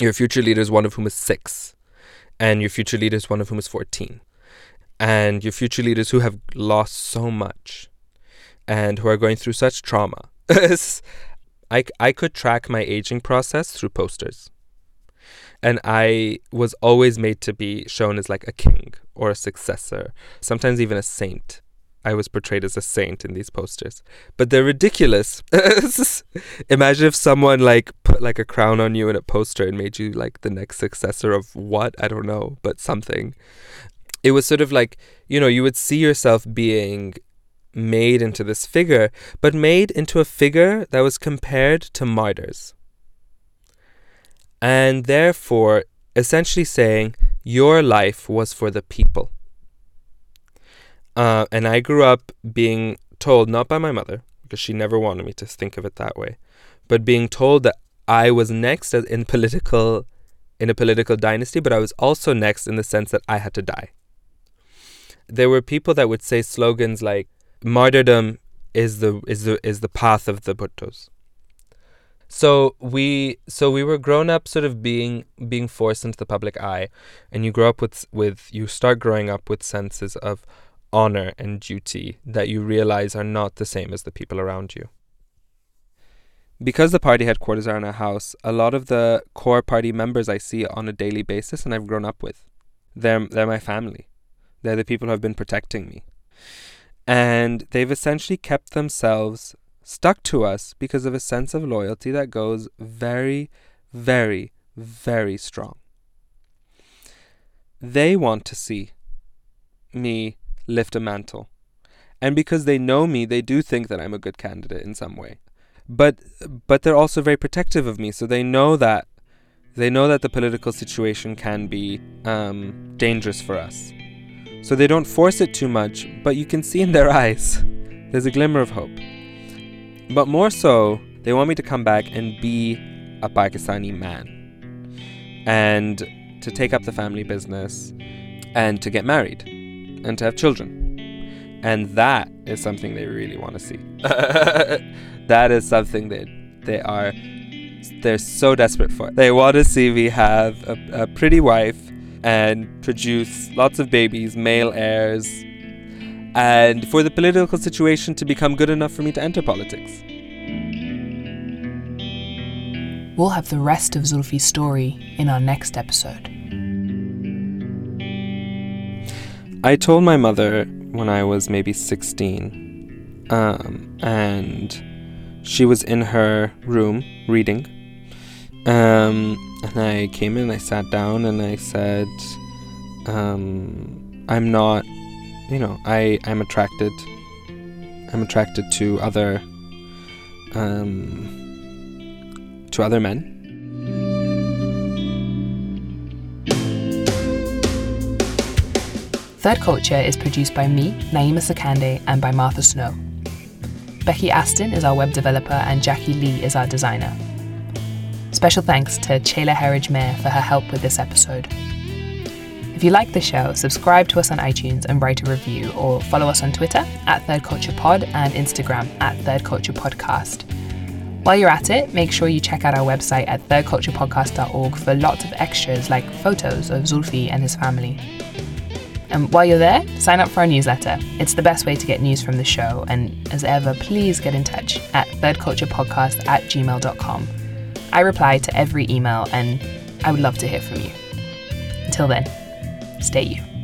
Your 0.00 0.12
future 0.12 0.42
leaders, 0.42 0.70
one 0.70 0.86
of 0.86 0.94
whom 0.94 1.06
is 1.06 1.14
six, 1.14 1.74
and 2.38 2.60
your 2.60 2.70
future 2.70 2.98
leaders, 2.98 3.28
one 3.28 3.40
of 3.40 3.48
whom 3.48 3.58
is 3.58 3.66
14. 3.66 4.20
And 5.00 5.42
your 5.42 5.52
future 5.52 5.82
leaders 5.82 6.10
who 6.10 6.20
have 6.20 6.38
lost 6.54 6.94
so 6.94 7.30
much 7.30 7.88
and 8.66 9.00
who 9.00 9.08
are 9.08 9.16
going 9.16 9.36
through 9.36 9.54
such 9.54 9.82
trauma. 9.82 10.28
I, 11.70 11.84
I 11.98 12.12
could 12.12 12.34
track 12.34 12.68
my 12.68 12.80
aging 12.80 13.22
process 13.22 13.72
through 13.72 13.90
posters. 13.90 14.50
And 15.62 15.80
I 15.82 16.38
was 16.52 16.74
always 16.74 17.18
made 17.18 17.40
to 17.42 17.52
be 17.52 17.84
shown 17.88 18.18
as 18.18 18.28
like 18.28 18.46
a 18.46 18.52
king 18.52 18.94
or 19.14 19.30
a 19.30 19.34
successor, 19.34 20.12
sometimes 20.40 20.80
even 20.80 20.96
a 20.96 21.02
saint. 21.02 21.60
I 22.08 22.14
was 22.14 22.26
portrayed 22.26 22.64
as 22.64 22.74
a 22.74 22.80
saint 22.80 23.22
in 23.26 23.34
these 23.34 23.50
posters. 23.50 24.02
But 24.38 24.48
they're 24.48 24.64
ridiculous. 24.64 25.42
Imagine 26.70 27.06
if 27.06 27.14
someone 27.14 27.60
like 27.60 27.92
put 28.02 28.22
like 28.22 28.38
a 28.38 28.46
crown 28.46 28.80
on 28.80 28.94
you 28.94 29.10
in 29.10 29.16
a 29.16 29.20
poster 29.20 29.66
and 29.66 29.76
made 29.76 29.98
you 29.98 30.10
like 30.12 30.40
the 30.40 30.48
next 30.48 30.78
successor 30.78 31.32
of 31.32 31.54
what? 31.54 31.94
I 32.02 32.08
don't 32.08 32.24
know, 32.24 32.56
but 32.62 32.80
something. 32.80 33.34
It 34.22 34.30
was 34.30 34.46
sort 34.46 34.62
of 34.62 34.72
like, 34.72 34.96
you 35.26 35.38
know, 35.38 35.48
you 35.48 35.62
would 35.62 35.76
see 35.76 35.98
yourself 35.98 36.46
being 36.50 37.12
made 37.74 38.22
into 38.22 38.42
this 38.42 38.64
figure, 38.64 39.12
but 39.42 39.52
made 39.52 39.90
into 39.90 40.18
a 40.18 40.24
figure 40.24 40.86
that 40.86 41.00
was 41.00 41.18
compared 41.18 41.82
to 41.82 42.06
martyrs. 42.06 42.72
And 44.62 45.04
therefore, 45.04 45.84
essentially 46.16 46.64
saying, 46.64 47.16
your 47.44 47.82
life 47.82 48.30
was 48.30 48.54
for 48.54 48.70
the 48.70 48.82
people. 48.82 49.30
Uh, 51.18 51.46
and 51.50 51.66
I 51.66 51.80
grew 51.80 52.04
up 52.04 52.30
being 52.52 52.96
told, 53.18 53.48
not 53.48 53.66
by 53.66 53.78
my 53.78 53.90
mother, 53.90 54.22
because 54.42 54.60
she 54.60 54.72
never 54.72 54.96
wanted 55.00 55.26
me 55.26 55.32
to 55.32 55.46
think 55.46 55.76
of 55.76 55.84
it 55.84 55.96
that 55.96 56.16
way, 56.16 56.36
but 56.86 57.04
being 57.04 57.28
told 57.28 57.64
that 57.64 57.74
I 58.06 58.30
was 58.30 58.52
next 58.52 58.94
in 58.94 59.24
political 59.24 60.06
in 60.60 60.70
a 60.70 60.76
political 60.76 61.16
dynasty, 61.16 61.58
but 61.58 61.72
I 61.72 61.80
was 61.80 61.92
also 61.98 62.32
next 62.32 62.68
in 62.68 62.76
the 62.76 62.84
sense 62.84 63.10
that 63.10 63.22
I 63.28 63.38
had 63.38 63.52
to 63.54 63.62
die. 63.62 63.90
There 65.26 65.50
were 65.50 65.60
people 65.60 65.92
that 65.94 66.08
would 66.08 66.22
say 66.22 66.40
slogans 66.40 67.02
like 67.02 67.26
martyrdom 67.64 68.38
is 68.72 69.00
the 69.00 69.20
is 69.26 69.42
the 69.42 69.58
is 69.66 69.80
the 69.80 69.88
path 69.88 70.28
of 70.28 70.42
the 70.42 70.54
Bhuttos. 70.54 71.08
So 72.28 72.76
we 72.78 73.38
so 73.48 73.72
we 73.72 73.82
were 73.82 73.98
grown 73.98 74.30
up 74.30 74.46
sort 74.46 74.64
of 74.64 74.82
being 74.82 75.24
being 75.48 75.66
forced 75.66 76.04
into 76.04 76.16
the 76.16 76.26
public 76.26 76.60
eye 76.60 76.90
and 77.32 77.44
you 77.44 77.50
grow 77.50 77.70
up 77.70 77.82
with 77.82 78.06
with 78.12 78.48
you 78.52 78.68
start 78.68 79.00
growing 79.00 79.28
up 79.28 79.50
with 79.50 79.64
senses 79.64 80.14
of 80.16 80.46
honor 80.92 81.32
and 81.38 81.60
duty 81.60 82.18
that 82.24 82.48
you 82.48 82.60
realize 82.62 83.14
are 83.14 83.24
not 83.24 83.56
the 83.56 83.66
same 83.66 83.92
as 83.92 84.02
the 84.04 84.12
people 84.12 84.40
around 84.40 84.74
you. 84.74 84.88
because 86.62 86.90
the 86.90 87.00
party 87.00 87.24
headquarters 87.24 87.68
are 87.68 87.76
in 87.76 87.84
a 87.84 87.92
house, 87.92 88.34
a 88.42 88.52
lot 88.52 88.74
of 88.74 88.86
the 88.86 89.22
core 89.34 89.62
party 89.62 89.92
members 89.92 90.28
I 90.28 90.38
see 90.38 90.66
on 90.66 90.88
a 90.88 90.92
daily 90.92 91.22
basis 91.22 91.64
and 91.64 91.72
I've 91.74 91.86
grown 91.86 92.04
up 92.04 92.22
with. 92.22 92.44
They're, 92.96 93.26
they're 93.28 93.46
my 93.46 93.60
family. 93.60 94.08
They're 94.62 94.76
the 94.76 94.84
people 94.84 95.06
who 95.06 95.12
have 95.12 95.20
been 95.20 95.34
protecting 95.34 95.86
me. 95.86 96.02
And 97.06 97.66
they've 97.70 97.90
essentially 97.90 98.36
kept 98.36 98.72
themselves 98.72 99.54
stuck 99.84 100.22
to 100.24 100.44
us 100.44 100.74
because 100.78 101.04
of 101.04 101.14
a 101.14 101.20
sense 101.20 101.54
of 101.54 101.62
loyalty 101.64 102.10
that 102.10 102.30
goes 102.30 102.68
very, 102.78 103.50
very, 103.92 104.52
very 104.76 105.36
strong. 105.36 105.76
They 107.80 108.16
want 108.16 108.44
to 108.46 108.56
see 108.56 108.90
me 109.92 110.36
lift 110.68 110.94
a 110.94 111.00
mantle. 111.00 111.48
And 112.20 112.36
because 112.36 112.64
they 112.64 112.78
know 112.78 113.06
me, 113.06 113.24
they 113.24 113.42
do 113.42 113.62
think 113.62 113.88
that 113.88 114.00
I'm 114.00 114.14
a 114.14 114.18
good 114.18 114.38
candidate 114.38 114.82
in 114.82 114.94
some 114.94 115.16
way 115.16 115.38
but 115.88 116.18
but 116.66 116.82
they're 116.82 116.96
also 116.96 117.22
very 117.22 117.36
protective 117.36 117.86
of 117.86 117.98
me. 117.98 118.12
So 118.12 118.26
they 118.26 118.42
know 118.42 118.76
that 118.76 119.08
they 119.74 119.90
know 119.90 120.08
that 120.08 120.22
the 120.22 120.28
political 120.28 120.72
situation 120.72 121.36
can 121.36 121.66
be 121.66 122.00
um, 122.24 122.94
dangerous 122.96 123.40
for 123.40 123.56
us. 123.56 123.92
So 124.62 124.74
they 124.74 124.86
don't 124.86 125.06
force 125.06 125.40
it 125.40 125.54
too 125.54 125.68
much, 125.68 126.08
but 126.22 126.36
you 126.36 126.44
can 126.44 126.62
see 126.62 126.80
in 126.80 126.92
their 126.92 127.10
eyes 127.22 127.62
there's 128.10 128.26
a 128.26 128.30
glimmer 128.30 128.60
of 128.60 128.70
hope. 128.70 128.90
But 130.10 130.26
more 130.26 130.50
so, 130.50 131.00
they 131.22 131.32
want 131.32 131.48
me 131.48 131.54
to 131.54 131.62
come 131.62 131.84
back 131.84 132.06
and 132.10 132.40
be 132.40 132.74
a 133.22 133.28
Pakistani 133.28 133.96
man 133.96 134.34
and 135.46 135.98
to 136.40 136.50
take 136.50 136.72
up 136.72 136.82
the 136.82 136.92
family 136.92 137.22
business 137.22 137.92
and 138.54 138.80
to 138.82 138.90
get 138.90 139.04
married 139.04 139.57
and 140.04 140.18
to 140.18 140.24
have 140.24 140.36
children. 140.36 141.60
And 141.62 141.88
that 141.96 142.30
is 142.46 142.62
something 142.62 142.94
they 142.94 143.06
really 143.06 143.36
want 143.36 143.54
to 143.54 143.58
see. 143.58 143.76
that 145.26 145.50
is 145.50 145.68
something 145.68 146.08
that 146.08 146.26
they 146.64 146.80
are 146.80 147.12
they're 148.02 148.18
so 148.18 148.54
desperate 148.54 148.92
for. 148.92 149.10
They 149.10 149.30
want 149.30 149.54
to 149.54 149.64
see 149.64 149.90
me 149.90 150.08
have 150.08 150.68
a, 150.68 151.02
a 151.02 151.06
pretty 151.06 151.40
wife 151.40 151.78
and 152.22 152.82
produce 152.82 153.50
lots 153.52 153.78
of 153.78 153.90
babies, 153.90 154.36
male 154.36 154.72
heirs, 154.74 155.26
and 156.34 156.86
for 156.88 157.02
the 157.02 157.10
political 157.10 157.58
situation 157.58 158.14
to 158.16 158.24
become 158.24 158.54
good 158.54 158.70
enough 158.70 158.92
for 158.92 159.02
me 159.02 159.12
to 159.12 159.22
enter 159.22 159.42
politics. 159.42 160.02
We'll 163.16 163.30
have 163.30 163.48
the 163.48 163.58
rest 163.58 163.96
of 163.96 164.02
Zulfi's 164.02 164.44
story 164.44 165.14
in 165.18 165.28
our 165.28 165.40
next 165.40 165.76
episode. 165.76 166.37
I 169.64 169.74
told 169.74 170.04
my 170.04 170.16
mother 170.16 170.66
when 170.92 171.08
I 171.08 171.24
was 171.24 171.50
maybe 171.50 171.72
16, 171.72 173.26
um, 173.30 173.98
and 174.00 174.80
she 175.42 175.64
was 175.64 175.82
in 175.82 176.00
her 176.00 176.52
room 176.64 177.02
reading. 177.28 177.66
Um, 178.66 179.36
and 179.64 179.76
I 179.76 180.06
came 180.12 180.36
in, 180.36 180.52
I 180.52 180.58
sat 180.58 180.88
down, 180.92 181.24
and 181.24 181.42
I 181.42 181.56
said, 181.56 182.06
um, 183.06 184.24
I'm 184.28 184.52
not, 184.52 184.86
you 185.50 185.58
know, 185.58 185.76
I, 185.84 186.20
I'm 186.22 186.40
attracted. 186.40 186.92
I'm 188.12 188.22
attracted 188.22 188.64
to 188.74 189.00
other, 189.00 189.42
um, 190.54 191.34
to 192.70 192.84
other 192.84 193.00
men. 193.00 193.37
Third 199.38 199.60
Culture 199.60 199.94
is 199.94 200.16
produced 200.16 200.52
by 200.52 200.66
me, 200.66 200.90
Naima 201.12 201.38
Sakande, 201.38 202.02
and 202.08 202.20
by 202.20 202.32
Martha 202.32 202.60
Snow. 202.60 202.92
Becky 204.04 204.32
Aston 204.32 204.72
is 204.72 204.82
our 204.82 204.96
web 204.96 205.12
developer, 205.12 205.52
and 205.52 205.80
Jackie 205.80 206.14
Lee 206.14 206.42
is 206.42 206.56
our 206.56 206.66
designer. 206.66 207.16
Special 208.32 208.64
thanks 208.64 208.98
to 208.98 209.20
Chela 209.20 209.52
Herridge 209.52 209.90
Mayer 209.90 210.12
for 210.16 210.28
her 210.28 210.40
help 210.40 210.68
with 210.72 210.82
this 210.82 210.98
episode. 210.98 211.46
If 212.74 212.82
you 212.82 212.90
like 212.90 213.12
the 213.12 213.20
show, 213.20 213.52
subscribe 213.52 214.08
to 214.08 214.18
us 214.18 214.32
on 214.32 214.38
iTunes 214.38 214.86
and 214.88 215.00
write 215.00 215.22
a 215.24 215.30
review, 215.30 215.70
or 215.70 216.00
follow 216.00 216.26
us 216.26 216.42
on 216.42 216.50
Twitter 216.50 216.84
at 217.06 217.24
Third 217.28 217.44
Culture 217.44 217.72
Pod 217.76 218.02
and 218.02 218.32
Instagram 218.32 218.88
at 219.00 219.16
Third 219.18 219.44
Culture 219.44 219.72
Podcast. 219.72 220.42
While 221.24 221.36
you're 221.36 221.48
at 221.48 221.70
it, 221.70 221.94
make 221.94 222.10
sure 222.10 222.26
you 222.26 222.40
check 222.40 222.64
out 222.64 222.76
our 222.76 222.84
website 222.84 223.28
at 223.28 223.46
thirdculturepodcast.org 223.48 224.76
for 224.76 224.94
lots 224.96 225.24
of 225.24 225.32
extras 225.34 225.90
like 225.90 226.04
photos 226.22 226.70
of 226.70 226.82
Zulfi 226.82 227.30
and 227.30 227.40
his 227.40 227.54
family. 227.54 228.00
And 229.10 229.32
while 229.32 229.44
you're 229.44 229.58
there, 229.58 229.86
sign 229.98 230.20
up 230.20 230.28
for 230.28 230.40
our 230.40 230.46
newsletter. 230.46 230.98
It's 231.18 231.34
the 231.34 231.42
best 231.42 231.66
way 231.66 231.74
to 231.74 231.86
get 231.86 232.00
news 232.00 232.22
from 232.22 232.36
the 232.36 232.44
show. 232.44 232.84
And 232.88 233.28
as 233.32 233.44
ever, 233.44 233.74
please 233.74 234.20
get 234.20 234.34
in 234.34 234.44
touch 234.44 234.78
at 234.94 235.06
thirdculturepodcast 235.08 236.26
at 236.26 236.42
gmail.com. 236.44 237.28
I 237.92 238.00
reply 238.00 238.38
to 238.38 238.56
every 238.56 238.86
email 238.90 239.26
and 239.32 239.64
I 240.04 240.12
would 240.12 240.20
love 240.20 240.38
to 240.38 240.46
hear 240.46 240.60
from 240.60 240.80
you. 240.80 240.90
Until 241.86 242.06
then, 242.06 242.26
stay 243.00 243.22
you. 243.22 243.57